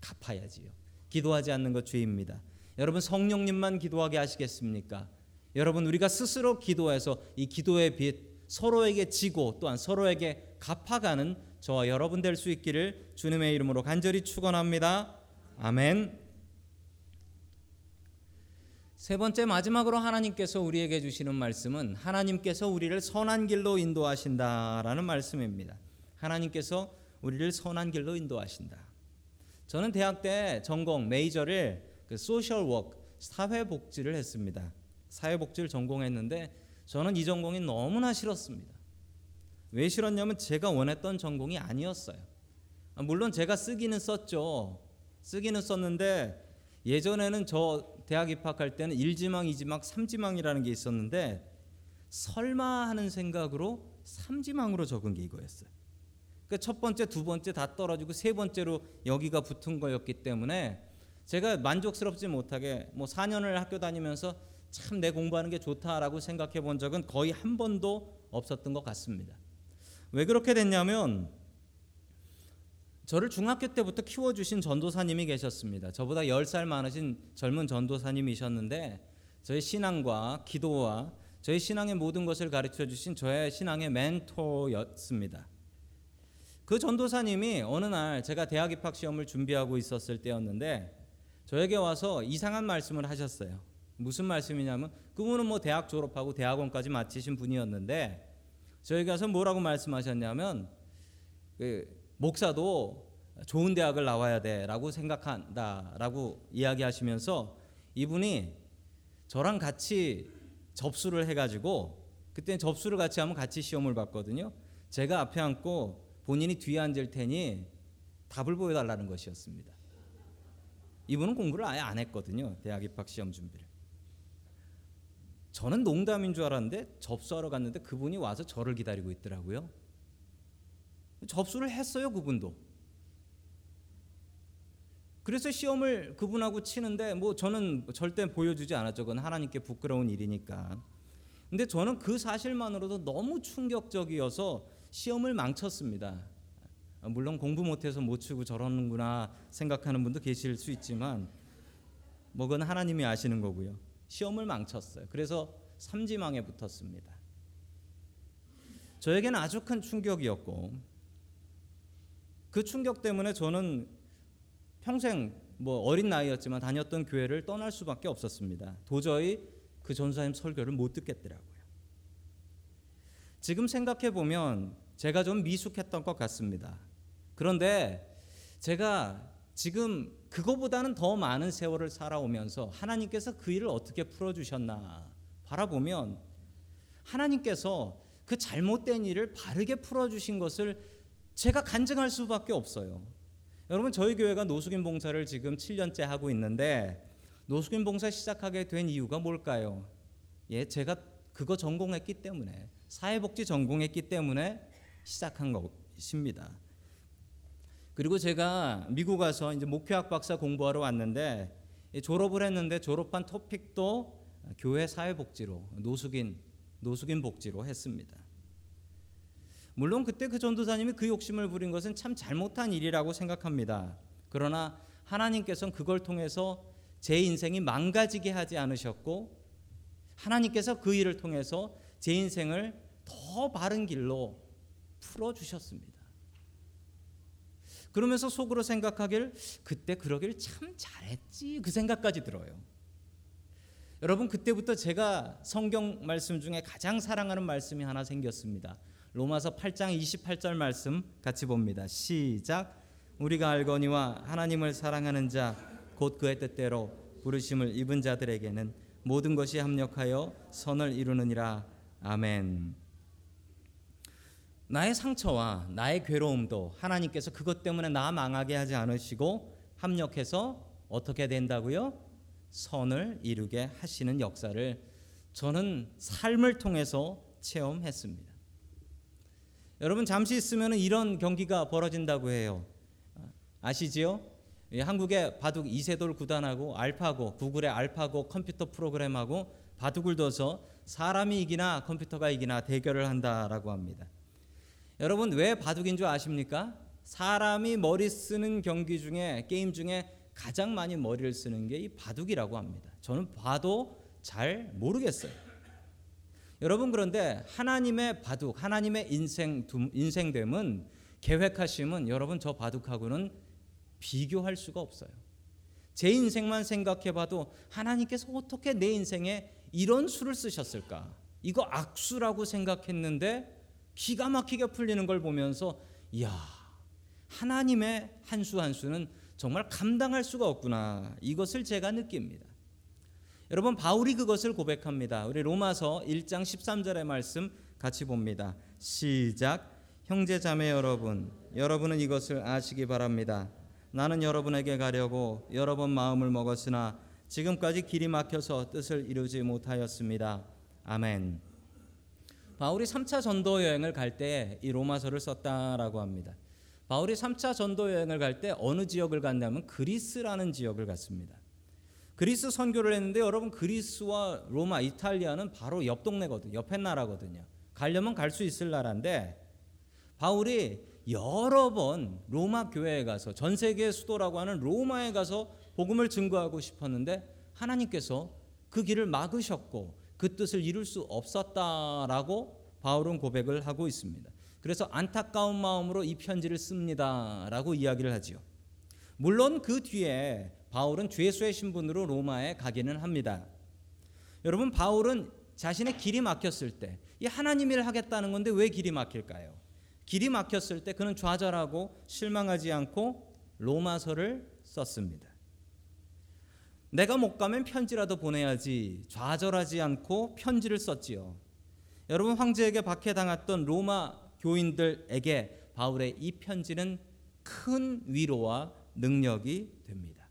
갚아야지요. 0.00 0.70
기도하지 1.10 1.52
않는 1.52 1.72
것 1.72 1.86
죄입니다. 1.86 2.40
여러분 2.78 3.00
성령님만 3.00 3.78
기도하게 3.78 4.18
하시겠습니까? 4.18 5.08
여러분 5.56 5.86
우리가 5.86 6.08
스스로 6.08 6.58
기도해서 6.58 7.18
이 7.36 7.46
기도의 7.46 7.96
빚 7.96 8.32
서로에게 8.46 9.10
지고 9.10 9.58
또한 9.60 9.76
서로에게 9.76 10.56
갚아가는 10.58 11.36
저와 11.60 11.88
여러분 11.88 12.22
될 12.22 12.36
수 12.36 12.50
있기를 12.50 13.12
주님의 13.14 13.54
이름으로 13.54 13.82
간절히 13.82 14.22
축원합니다. 14.22 15.16
아멘. 15.58 16.18
세 18.96 19.16
번째 19.16 19.46
마지막으로 19.46 19.98
하나님께서 19.98 20.60
우리에게 20.60 21.00
주시는 21.00 21.34
말씀은 21.34 21.96
하나님께서 21.96 22.68
우리를 22.68 23.00
선한 23.00 23.48
길로 23.48 23.78
인도하신다라는 23.78 25.04
말씀입니다. 25.04 25.76
하나님께서 26.16 26.94
우리를 27.22 27.50
선한 27.52 27.90
길로 27.90 28.16
인도하신다. 28.16 28.76
저는 29.66 29.92
대학 29.92 30.20
때 30.20 30.60
전공 30.62 31.08
major를 31.08 31.82
그 32.08 32.16
social 32.16 32.64
work 32.64 32.96
사회복지를 33.18 34.14
했습니다. 34.14 34.72
사회복지를 35.08 35.68
전공했는데 35.68 36.54
저는 36.84 37.16
이 37.16 37.24
전공이 37.24 37.60
너무나 37.60 38.12
싫었습니다. 38.12 38.74
왜 39.70 39.88
싫었냐면 39.88 40.36
제가 40.36 40.70
원했던 40.70 41.16
전공이 41.16 41.56
아니었어요. 41.58 42.18
물론 42.96 43.32
제가 43.32 43.56
쓰기는 43.56 43.98
썼죠. 43.98 44.80
쓰기는 45.22 45.60
썼는데 45.62 46.50
예전에는 46.84 47.46
저 47.46 47.96
대학 48.06 48.28
입학할 48.28 48.76
때는 48.76 48.96
1지망, 48.96 49.48
2지망, 49.50 49.80
3지망이라는 49.80 50.64
게 50.64 50.70
있었는데 50.70 51.48
설마 52.10 52.88
하는 52.88 53.08
생각으로 53.08 53.86
3지망으로 54.04 54.86
적은 54.86 55.14
게 55.14 55.22
이거였어요. 55.22 55.70
그러니까 56.52 56.58
첫 56.58 56.82
번째, 56.82 57.06
두 57.06 57.24
번째 57.24 57.52
다 57.52 57.74
떨어지고 57.74 58.12
세 58.12 58.34
번째로 58.34 58.82
여기가 59.06 59.40
붙은 59.40 59.80
거였기 59.80 60.22
때문에 60.22 60.82
제가 61.24 61.56
만족스럽지 61.56 62.28
못하게 62.28 62.90
뭐 62.92 63.06
4년을 63.06 63.54
학교 63.54 63.78
다니면서 63.78 64.36
참 64.70 65.00
내 65.00 65.10
공부하는 65.10 65.48
게 65.48 65.58
좋다라고 65.58 66.20
생각해 66.20 66.60
본 66.60 66.78
적은 66.78 67.06
거의 67.06 67.30
한 67.30 67.56
번도 67.56 68.28
없었던 68.30 68.72
것 68.74 68.84
같습니다. 68.84 69.34
왜 70.12 70.26
그렇게 70.26 70.52
됐냐면 70.52 71.30
저를 73.06 73.30
중학교 73.30 73.68
때부터 73.68 74.02
키워주신 74.02 74.60
전도사님이 74.60 75.26
계셨습니다. 75.26 75.90
저보다 75.90 76.22
10살 76.22 76.66
많으신 76.66 77.18
젊은 77.34 77.66
전도사님이셨는데 77.66 79.00
저의 79.42 79.62
신앙과 79.62 80.44
기도와 80.46 81.12
저의 81.40 81.58
신앙의 81.58 81.94
모든 81.94 82.26
것을 82.26 82.50
가르쳐 82.50 82.86
주신 82.86 83.14
저의 83.14 83.50
신앙의 83.50 83.90
멘토였습니다. 83.90 85.51
그 86.64 86.78
전도사님이 86.78 87.62
어느 87.62 87.86
날 87.86 88.22
제가 88.22 88.46
대학 88.46 88.72
입학 88.72 88.94
시험을 88.94 89.26
준비하고 89.26 89.76
있었을 89.76 90.18
때였는데 90.18 90.96
저에게 91.44 91.76
와서 91.76 92.22
이상한 92.22 92.64
말씀을 92.64 93.08
하셨어요. 93.10 93.60
무슨 93.96 94.24
말씀이냐면 94.24 94.90
그분은 95.14 95.46
뭐 95.46 95.58
대학 95.58 95.88
졸업하고 95.88 96.32
대학원까지 96.32 96.88
마치신 96.88 97.36
분이었는데 97.36 98.28
저에게 98.82 99.10
와서 99.10 99.28
뭐라고 99.28 99.60
말씀하셨냐면 99.60 100.68
그 101.58 101.86
목사도 102.16 103.10
좋은 103.46 103.74
대학을 103.74 104.04
나와야 104.04 104.40
돼라고 104.40 104.90
생각한다라고 104.90 106.48
이야기하시면서 106.52 107.56
이분이 107.94 108.54
저랑 109.26 109.58
같이 109.58 110.30
접수를 110.74 111.28
해가지고 111.28 112.02
그때 112.32 112.56
접수를 112.56 112.96
같이 112.96 113.20
하면 113.20 113.34
같이 113.34 113.60
시험을 113.60 113.94
봤거든요. 113.94 114.52
제가 114.90 115.20
앞에 115.20 115.40
앉고 115.40 116.01
본인이 116.24 116.54
뒤에 116.54 116.78
앉을 116.78 117.10
테니 117.10 117.66
답을 118.28 118.56
보여달라는 118.56 119.06
것이었습니다. 119.06 119.72
이분은 121.08 121.34
공부를 121.34 121.64
아예 121.64 121.80
안 121.80 121.98
했거든요. 121.98 122.56
대학 122.62 122.82
입학 122.82 123.08
시험 123.08 123.32
준비를. 123.32 123.66
저는 125.50 125.84
농담인 125.84 126.32
줄 126.32 126.44
알았는데 126.44 126.96
접수하러 127.00 127.50
갔는데 127.50 127.80
그분이 127.80 128.16
와서 128.16 128.44
저를 128.44 128.74
기다리고 128.74 129.10
있더라고요. 129.10 129.68
접수를 131.26 131.70
했어요, 131.70 132.10
그분도. 132.10 132.56
그래서 135.22 135.50
시험을 135.50 136.16
그분하고 136.16 136.62
치는데 136.62 137.14
뭐 137.14 137.36
저는 137.36 137.86
절대 137.94 138.26
보여주지 138.26 138.74
않았죠. 138.74 139.04
그건 139.04 139.18
하나님께 139.18 139.60
부끄러운 139.60 140.10
일이니까. 140.10 140.82
근데 141.48 141.66
저는 141.66 141.98
그 141.98 142.18
사실만으로도 142.18 143.04
너무 143.04 143.40
충격적이어서 143.40 144.66
시험을 144.92 145.32
망쳤습니다. 145.32 146.22
물론 147.00 147.38
공부 147.38 147.64
못해서 147.64 148.00
못 148.00 148.18
치고 148.18 148.44
저러는구나 148.44 149.34
생각하는 149.50 150.04
분도 150.04 150.20
계실 150.20 150.56
수 150.56 150.70
있지만 150.70 151.28
뭐 152.32 152.46
그건 152.46 152.62
하나님이 152.62 153.04
아시는 153.04 153.40
거고요. 153.40 153.76
시험을 154.08 154.46
망쳤어요. 154.46 155.06
그래서 155.10 155.52
삼지망에 155.78 156.44
붙었습니다. 156.44 157.10
저에게는 159.00 159.40
아주 159.40 159.62
큰 159.62 159.80
충격이었고 159.80 160.78
그 162.50 162.62
충격 162.62 163.00
때문에 163.00 163.32
저는 163.32 163.88
평생 164.82 165.40
뭐 165.56 165.78
어린 165.78 166.10
나이였지만 166.10 166.60
다녔던 166.60 167.06
교회를 167.06 167.46
떠날 167.46 167.72
수밖에 167.72 168.08
없었습니다. 168.08 168.76
도저히 168.84 169.40
그 169.82 169.94
전사님 169.94 170.34
설교를 170.34 170.74
못 170.74 170.92
듣겠더라고요. 170.92 171.50
지금 173.40 173.66
생각해 173.66 174.10
보면 174.12 174.81
제가 175.02 175.24
좀 175.24 175.42
미숙했던 175.42 176.04
것 176.04 176.16
같습니다. 176.16 176.78
그런데 177.34 178.08
제가 178.60 179.20
지금 179.52 180.16
그거보다는 180.28 180.94
더 180.94 181.16
많은 181.16 181.50
세월을 181.50 181.90
살아오면서 181.90 182.68
하나님께서 182.72 183.36
그 183.36 183.50
일을 183.50 183.66
어떻게 183.66 184.04
풀어주셨나 184.04 185.10
바라보면 185.42 186.20
하나님께서 187.02 188.00
그 188.24 188.38
잘못된 188.38 189.04
일을 189.04 189.32
바르게 189.32 189.74
풀어주신 189.80 190.38
것을 190.38 190.80
제가 191.34 191.64
간증할 191.64 192.08
수밖에 192.08 192.52
없어요. 192.52 193.02
여러분 193.70 193.90
저희 193.90 194.14
교회가 194.14 194.44
노숙인 194.44 194.84
봉사를 194.84 195.26
지금 195.26 195.56
7년째 195.56 196.02
하고 196.02 196.30
있는데 196.30 197.04
노숙인 197.46 197.82
봉사 197.82 198.08
시작하게 198.08 198.68
된 198.68 198.88
이유가 198.88 199.18
뭘까요? 199.18 199.84
예, 200.50 200.64
제가 200.64 200.94
그거 201.32 201.56
전공했기 201.56 202.14
때문에 202.14 202.68
사회복지 202.86 203.44
전공했기 203.46 204.02
때문에 204.02 204.70
시작한 205.02 205.52
것입니다. 205.52 206.58
그리고 207.94 208.18
제가 208.18 208.86
미국 208.90 209.18
가서 209.18 209.52
이제 209.52 209.66
목회학 209.66 210.08
박사 210.08 210.36
공부하러 210.36 210.80
왔는데 210.80 211.54
졸업을 212.02 212.42
했는데 212.42 212.78
졸업한 212.78 213.26
토픽도 213.26 214.22
교회 214.58 214.86
사회복지로 214.86 215.68
노숙인 215.76 216.40
노숙인 216.80 217.22
복지로 217.22 217.66
했습니다. 217.66 218.16
물론 219.74 220.04
그때 220.04 220.28
그 220.28 220.38
전도사님이 220.38 220.92
그 220.92 221.08
욕심을 221.08 221.48
부린 221.48 221.70
것은 221.70 221.94
참 221.94 222.14
잘못한 222.14 222.72
일이라고 222.72 223.12
생각합니다. 223.12 223.96
그러나 224.28 224.78
하나님께서는 225.04 225.72
그걸 225.72 226.00
통해서 226.00 226.64
제 227.00 227.20
인생이 227.20 227.60
망가지게 227.60 228.30
하지 228.30 228.58
않으셨고 228.58 229.38
하나님께서 230.14 230.80
그 230.80 230.94
일을 230.94 231.16
통해서 231.16 231.76
제 231.98 232.12
인생을 232.12 232.74
더 233.04 233.50
바른 233.52 233.86
길로 233.86 234.40
풀어 235.02 235.34
주셨습니다. 235.34 236.00
그러면서 237.92 238.30
속으로 238.30 238.62
생각하길 238.62 239.34
그때 239.62 239.94
그러길 239.94 240.38
참 240.38 240.72
잘했지 240.76 241.60
그 241.60 241.70
생각까지 241.70 242.24
들어요. 242.24 242.58
여러분 244.00 244.28
그때부터 244.28 244.74
제가 244.74 245.40
성경 245.42 246.04
말씀 246.06 246.40
중에 246.40 246.62
가장 246.62 247.00
사랑하는 247.00 247.42
말씀이 247.42 247.84
하나 247.84 248.02
생겼습니다. 248.02 248.78
로마서 249.12 249.56
8장 249.56 249.96
28절 250.00 250.54
말씀 250.54 251.02
같이 251.20 251.44
봅니다. 251.44 251.86
시작. 251.86 252.80
우리가 253.18 253.50
알거니와 253.50 254.22
하나님을 254.24 254.72
사랑하는 254.72 255.28
자 255.28 255.72
곧 256.02 256.18
그의 256.18 256.36
뜻대로 256.36 256.90
부르심을 257.22 257.76
입은 257.76 258.02
자들에게는 258.02 258.74
모든 259.04 259.36
것이 259.36 259.58
합력하여 259.58 260.34
선을 260.50 260.92
이루느니라. 260.92 261.64
아멘. 262.00 262.81
나의 264.72 264.94
상처와 264.94 265.66
나의 265.68 266.02
괴로움도 266.02 266.72
하나님께서 266.78 267.30
그것 267.30 267.62
때문에 267.62 267.90
나 267.90 268.10
망하게 268.10 268.56
하지 268.56 268.74
않으시고 268.74 269.54
합력해서 269.76 270.66
어떻게 270.88 271.26
된다고요? 271.26 271.92
선을 272.48 273.20
이루게 273.22 273.68
하시는 273.80 274.18
역사를 274.18 274.82
저는 275.34 275.90
삶을 275.98 276.56
통해서 276.56 277.22
체험했습니다. 277.42 278.32
여러분 279.82 280.06
잠시 280.06 280.38
있으면 280.38 280.72
이런 280.72 281.18
경기가 281.18 281.68
벌어진다고 281.68 282.30
해요. 282.30 282.64
아시지요? 283.60 284.24
한국의 284.74 285.38
바둑 285.38 285.70
이세돌 285.70 286.14
구단하고 286.14 286.78
알파고 286.78 287.36
구글의 287.36 287.68
알파고 287.68 288.30
컴퓨터 288.30 288.70
프로그램하고 288.70 289.54
바둑을 289.76 290.16
둬서 290.16 290.66
사람이 290.86 291.42
이기나 291.42 291.84
컴퓨터가 291.84 292.30
이기나 292.30 292.62
대결을 292.62 293.06
한다라고 293.06 293.70
합니다. 293.70 294.06
여러분 295.02 295.32
왜 295.32 295.56
바둑인 295.56 295.96
줄 295.96 296.06
아십니까? 296.06 296.78
사람이 297.02 297.76
머리 297.76 298.08
쓰는 298.08 298.62
경기 298.62 299.00
중에 299.00 299.46
게임 299.48 299.72
중에 299.72 300.08
가장 300.32 300.74
많이 300.74 300.96
머리를 300.96 301.32
쓰는 301.34 301.66
게 301.66 301.76
이 301.76 301.88
바둑이라고 301.88 302.56
합니다. 302.56 302.92
저는 303.00 303.34
봐도 303.34 304.00
잘 304.22 304.70
모르겠어요. 304.74 305.32
여러분 306.60 306.92
그런데 306.92 307.44
하나님의 307.48 308.22
바둑, 308.22 308.62
하나님의 308.62 309.12
인생 309.12 309.66
인생됨은 309.92 310.86
계획하심은 311.20 312.06
여러분 312.08 312.38
저 312.38 312.52
바둑하고는 312.52 313.32
비교할 313.98 314.54
수가 314.56 314.80
없어요. 314.80 315.10
제 315.94 316.10
인생만 316.10 316.62
생각해봐도 316.62 317.52
하나님께서 317.70 318.28
어떻게 318.32 318.72
내 318.72 318.92
인생에 318.92 319.50
이런 319.72 320.06
수를 320.06 320.36
쓰셨을까? 320.36 321.12
이거 321.42 321.62
악수라고 321.62 322.44
생각했는데 322.44 323.61
기가 323.94 324.28
막히게 324.28 324.66
풀리는 324.66 325.06
걸 325.06 325.20
보면서 325.20 325.80
이야 326.12 326.30
하나님의 327.28 328.10
한 328.24 328.40
수 328.42 328.60
한 328.60 328.72
수는 328.72 329.08
정말 329.36 329.68
감당할 329.68 330.22
수가 330.24 330.46
없구나 330.48 331.16
이것을 331.20 331.64
제가 331.64 331.90
느낍니다. 331.90 332.44
여러분 333.50 333.76
바울이 333.76 334.14
그것을 334.14 334.54
고백합니다. 334.54 335.26
우리 335.26 335.42
로마서 335.42 336.02
1장 336.06 336.42
13절의 336.42 337.04
말씀 337.04 337.50
같이 337.78 338.04
봅니다. 338.04 338.56
시작 338.78 339.70
형제 340.04 340.38
자매 340.40 340.70
여러분 340.70 341.30
여러분은 341.56 342.00
이것을 342.00 342.46
아시기 342.46 342.86
바랍니다. 342.86 343.50
나는 343.90 344.22
여러분에게 344.22 344.78
가려고 344.78 345.48
여러 345.52 345.76
번 345.76 345.90
마음을 345.90 346.30
먹었으나 346.30 346.98
지금까지 347.28 347.82
길이 347.82 348.08
막혀서 348.08 348.70
뜻을 348.70 349.08
이루지 349.10 349.42
못하였습니다. 349.42 350.44
아멘. 350.84 351.51
바울이 352.62 352.84
3차 352.84 353.20
전도 353.22 353.64
여행을 353.64 353.92
갈 353.92 354.16
때 354.16 354.60
이 354.62 354.70
로마서를 354.70 355.18
썼다라고 355.18 356.00
합니다. 356.00 356.36
바울이 356.86 357.14
3차 357.14 357.56
전도 357.56 357.92
여행을 357.92 358.20
갈 358.20 358.40
때 358.40 358.54
어느 358.56 358.86
지역을 358.86 359.20
갔냐면 359.20 359.66
그리스라는 359.66 360.52
지역을 360.52 360.86
갔습니다. 360.86 361.34
그리스 362.14 362.52
선교를 362.52 362.92
했는데 362.92 363.18
여러분 363.18 363.50
그리스와 363.50 364.44
로마, 364.48 364.80
이탈리아는 364.80 365.50
바로 365.50 365.84
옆 365.86 366.04
동네거든요. 366.04 366.54
옆에 366.54 366.76
나라거든요. 366.76 367.44
가려면 367.74 368.14
갈 368.14 368.30
수 368.30 368.44
있을 368.44 368.70
나라인데 368.70 369.44
바울이 370.18 370.84
여러 371.10 371.70
번 371.70 372.20
로마 372.28 372.70
교회에 372.70 373.02
가서 373.02 373.32
전 373.32 373.56
세계 373.56 373.90
수도라고 373.90 374.38
하는 374.38 374.60
로마에 374.60 375.10
가서 375.10 375.50
복음을 375.74 376.08
증거하고 376.08 376.60
싶었는데 376.60 377.28
하나님께서 377.54 378.30
그 378.70 378.84
길을 378.84 379.06
막으셨고 379.06 380.01
그 380.22 380.36
뜻을 380.36 380.62
이룰 380.62 380.84
수 380.84 381.00
없었다라고 381.08 382.76
바울은 382.80 383.18
고백을 383.18 383.66
하고 383.66 383.88
있습니다. 383.88 384.30
그래서 384.60 384.88
안타까운 384.92 385.60
마음으로 385.60 386.04
이 386.04 386.14
편지를 386.14 386.58
씁니다라고 386.58 387.74
이야기를 387.74 388.12
하지요. 388.12 388.38
물론 389.16 389.60
그 389.60 389.82
뒤에 389.82 390.52
바울은 390.70 391.10
죄수의 391.10 391.52
신분으로 391.52 392.06
로마에 392.06 392.56
가기는 392.56 392.98
합니다. 392.98 393.44
여러분 394.44 394.70
바울은 394.70 395.32
자신의 395.56 395.96
길이 395.98 396.20
막혔을 396.20 396.70
때 396.78 397.00
이 397.22 397.26
하나님 397.26 397.70
일 397.70 397.82
하겠다는 397.82 398.32
건데 398.32 398.50
왜 398.50 398.68
길이 398.68 398.90
막힐까요? 398.90 399.52
길이 400.06 400.28
막혔을 400.28 400.82
때 400.82 400.92
그는 400.92 401.14
좌절하고 401.14 402.02
실망하지 402.08 402.72
않고 402.72 403.32
로마서를 403.58 404.44
썼습니다. 404.64 405.31
내가 406.94 407.16
못 407.16 407.38
가면 407.38 407.64
편지라도 407.64 408.16
보내야지 408.16 409.06
좌절하지 409.08 409.80
않고 409.80 410.34
편지를 410.34 410.78
썼지요. 410.78 411.34
여러분 412.10 412.36
황제에게 412.36 412.82
박해당했던 412.82 413.64
로마 413.64 414.12
교인들에게 414.40 415.70
바울의 415.72 416.16
이 416.20 416.32
편지는 416.32 416.98
큰 417.42 418.02
위로와 418.04 418.74
능력이 418.94 419.70
됩니다. 419.86 420.28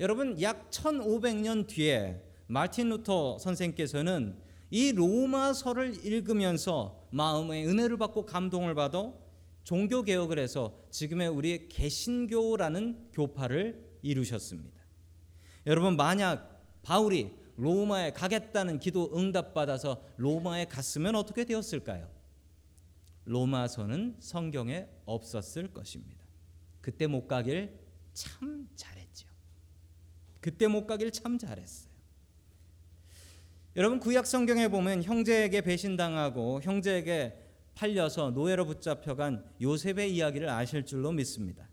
여러분 0.00 0.40
약 0.40 0.70
1500년 0.70 1.66
뒤에 1.66 2.22
마틴 2.46 2.88
루터 2.88 3.38
선생께서는 3.38 4.38
이 4.70 4.92
로마서를 4.92 6.06
읽으면서 6.06 7.06
마음의 7.10 7.66
은혜를 7.66 7.98
받고 7.98 8.24
감동을 8.24 8.74
받아 8.74 9.12
종교 9.64 10.02
개혁을 10.02 10.38
해서 10.38 10.78
지금의 10.90 11.28
우리의 11.28 11.68
개신교라는 11.68 13.10
교파를 13.12 13.84
이루셨습니다. 14.00 14.75
여러분 15.66 15.96
만약 15.96 16.62
바울이 16.82 17.32
로마에 17.56 18.12
가겠다는 18.12 18.78
기도 18.78 19.10
응답받아서 19.16 20.02
로마에 20.16 20.66
갔으면 20.66 21.16
어떻게 21.16 21.44
되었을까요? 21.44 22.08
로마서는 23.24 24.16
성경에 24.20 24.86
없었을 25.04 25.72
것입니다. 25.72 26.24
그때 26.80 27.06
못 27.08 27.26
가길 27.26 27.76
참 28.12 28.68
잘했죠. 28.76 29.26
그때 30.40 30.68
못 30.68 30.86
가길 30.86 31.10
참 31.10 31.38
잘했어요. 31.38 31.90
여러분 33.74 33.98
구약 33.98 34.26
성경에 34.26 34.68
보면 34.68 35.02
형제에게 35.02 35.62
배신당하고 35.62 36.62
형제에게 36.62 37.42
팔려서 37.74 38.30
노예로 38.30 38.64
붙잡혀간 38.64 39.44
요셉의 39.60 40.14
이야기를 40.14 40.48
아실 40.48 40.86
줄로 40.86 41.12
믿습니다. 41.12 41.68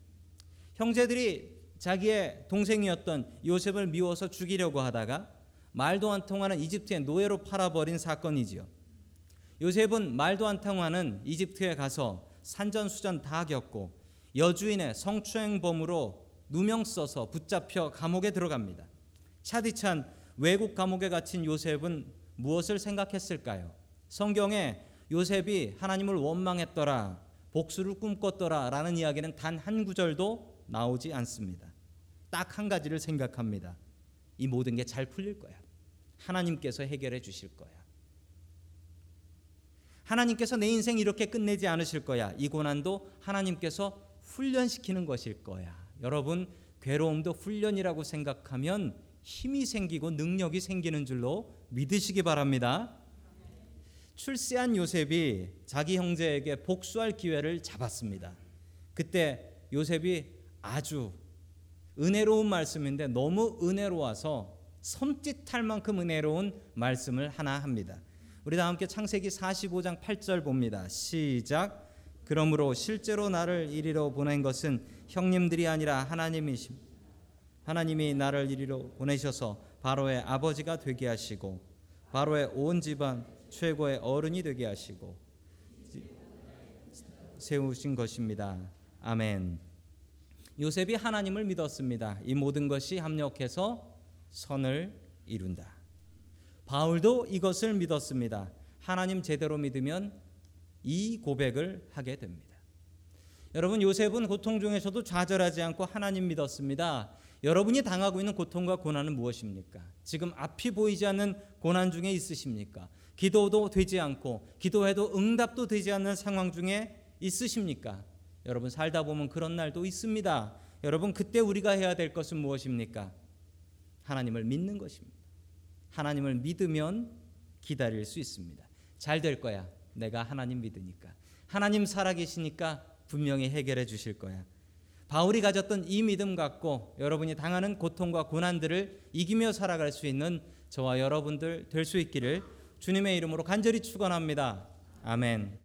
형제들이 0.73 1.52
자기의 1.83 2.45
동생이었던 2.47 3.39
요셉을 3.45 3.87
미워서 3.87 4.29
죽이려고 4.29 4.79
하다가 4.79 5.29
말도 5.73 6.13
안 6.13 6.25
통하는 6.25 6.57
이집트의 6.57 7.01
노예로 7.01 7.39
팔아버린 7.43 7.97
사건이지요. 7.97 8.65
요셉은 9.59 10.15
말도 10.15 10.47
안 10.47 10.61
통하는 10.61 11.19
이집트에 11.25 11.75
가서 11.75 12.25
산전수전 12.41 13.21
다 13.21 13.43
겪고 13.43 13.91
여주인의 14.33 14.95
성추행범으로 14.95 16.25
누명 16.47 16.85
써서 16.85 17.29
붙잡혀 17.29 17.91
감옥에 17.91 18.31
들어갑니다. 18.31 18.87
차디찬 19.41 20.09
외국 20.37 20.75
감옥에 20.75 21.09
갇힌 21.09 21.43
요셉은 21.43 22.05
무엇을 22.37 22.79
생각했을까요? 22.79 23.69
성경에 24.07 24.79
요셉이 25.11 25.75
하나님을 25.79 26.15
원망했더라, 26.15 27.19
복수를 27.51 27.95
꿈꿨더라 27.95 28.69
라는 28.69 28.97
이야기는 28.97 29.35
단 29.35 29.57
한 29.57 29.83
구절도 29.83 30.63
나오지 30.67 31.13
않습니다. 31.13 31.72
딱 32.33 32.57
한 32.57 32.67
가지를 32.67 32.99
생각합니다. 32.99 33.77
이 34.39 34.47
모든 34.47 34.75
게 34.75 34.83
잘 34.83 35.05
풀릴 35.05 35.39
거야. 35.39 35.53
하나님께서 36.17 36.81
해결해 36.81 37.21
주실 37.21 37.55
거야. 37.55 37.69
하나님께서 40.03 40.57
내 40.57 40.67
인생 40.67 40.97
이렇게 40.97 41.27
끝내지 41.27 41.67
않으실 41.67 42.03
거야. 42.03 42.33
이 42.39 42.47
고난도 42.47 43.11
하나님께서 43.19 44.01
훈련시키는 44.23 45.05
것일 45.05 45.43
거야. 45.43 45.87
여러분 46.01 46.51
괴로움도 46.81 47.33
훈련이라고 47.33 48.03
생각하면 48.03 48.97
힘이 49.21 49.65
생기고 49.65 50.11
능력이 50.11 50.59
생기는 50.59 51.05
줄로 51.05 51.55
믿으시기 51.69 52.23
바랍니다. 52.23 52.97
출세한 54.15 54.75
요셉이 54.75 55.49
자기 55.67 55.97
형제에게 55.97 56.63
복수할 56.63 57.11
기회를 57.15 57.61
잡았습니다. 57.61 58.35
그때 58.93 59.51
요셉이 59.71 60.25
아주 60.61 61.13
은혜로운 61.99 62.47
말씀인데 62.47 63.07
너무 63.07 63.59
은혜로워서 63.61 64.57
섬짓할 64.81 65.63
만큼 65.63 65.99
은혜로운 65.99 66.59
말씀을 66.73 67.29
하나 67.29 67.59
합니다. 67.59 68.01
우리 68.45 68.57
다 68.57 68.67
함께 68.67 68.85
창세기 68.87 69.29
45장 69.29 70.01
8절 70.01 70.43
봅니다. 70.43 70.87
시작. 70.89 71.89
그러므로 72.25 72.73
실제로 72.73 73.29
나를 73.29 73.69
이리로 73.69 74.13
보낸 74.13 74.41
것은 74.41 74.85
형님들이 75.07 75.67
아니라 75.67 76.03
하나님이심. 76.03 76.75
하나님이 77.63 78.13
나를 78.13 78.51
이리로 78.51 78.95
보내셔서 78.97 79.63
바로의 79.81 80.21
아버지가 80.21 80.79
되게 80.79 81.07
하시고 81.07 81.61
바로의 82.11 82.51
온 82.53 82.81
집안 82.81 83.25
최고의 83.49 83.99
어른이 84.01 84.43
되게 84.43 84.65
하시고 84.65 85.17
세우신 87.37 87.95
것입니다. 87.95 88.59
아멘. 89.01 89.72
요셉이 90.59 90.95
하나님을 90.95 91.45
믿었습니다. 91.45 92.19
이 92.23 92.35
모든 92.35 92.67
것이 92.67 92.97
합력해서 92.99 93.91
선을 94.29 94.93
이룬다. 95.25 95.75
바울도 96.65 97.27
이것을 97.27 97.73
믿었습니다. 97.73 98.51
하나님 98.79 99.21
제대로 99.21 99.57
믿으면 99.57 100.13
이 100.83 101.19
고백을 101.19 101.87
하게 101.91 102.15
됩니다. 102.15 102.53
여러분 103.55 103.81
요셉은 103.81 104.27
고통 104.27 104.59
중에서도 104.59 105.03
좌절하지 105.03 105.61
않고 105.61 105.85
하나님 105.85 106.27
믿었습니다. 106.27 107.15
여러분이 107.43 107.81
당하고 107.81 108.19
있는 108.19 108.33
고통과 108.33 108.77
고난은 108.77 109.15
무엇입니까? 109.15 109.81
지금 110.03 110.31
앞이 110.35 110.71
보이지 110.71 111.05
않는 111.07 111.35
고난 111.59 111.91
중에 111.91 112.11
있으십니까? 112.11 112.89
기도도 113.15 113.69
되지 113.69 113.99
않고 113.99 114.47
기도해도 114.59 115.17
응답도 115.17 115.67
되지 115.67 115.91
않는 115.91 116.15
상황 116.15 116.51
중에 116.51 116.99
있으십니까? 117.19 118.03
여러분 118.45 118.69
살다 118.69 119.03
보면 119.03 119.29
그런 119.29 119.55
날도 119.55 119.85
있습니다. 119.85 120.55
여러분 120.83 121.13
그때 121.13 121.39
우리가 121.39 121.71
해야 121.71 121.95
될 121.95 122.13
것은 122.13 122.37
무엇입니까? 122.37 123.11
하나님을 124.03 124.43
믿는 124.43 124.77
것입니다. 124.77 125.17
하나님을 125.91 126.35
믿으면 126.35 127.11
기다릴 127.61 128.05
수 128.05 128.19
있습니다. 128.19 128.67
잘 128.97 129.21
될 129.21 129.39
거야. 129.39 129.67
내가 129.93 130.23
하나님 130.23 130.61
믿으니까. 130.61 131.13
하나님 131.47 131.85
살아계시니까 131.85 132.83
분명히 133.07 133.49
해결해 133.49 133.85
주실 133.85 134.17
거야. 134.17 134.43
바울이 135.07 135.41
가졌던 135.41 135.85
이 135.87 136.01
믿음 136.01 136.35
갖고 136.35 136.95
여러분이 136.99 137.35
당하는 137.35 137.77
고통과 137.77 138.23
고난들을 138.27 139.01
이기며 139.13 139.51
살아갈 139.51 139.91
수 139.91 140.07
있는 140.07 140.41
저와 140.69 140.99
여러분들 140.99 141.69
될 141.69 141.85
수 141.85 141.99
있기를 141.99 142.41
주님의 142.79 143.15
이름으로 143.17 143.43
간절히 143.43 143.81
축원합니다. 143.81 144.67
아멘. 145.03 145.62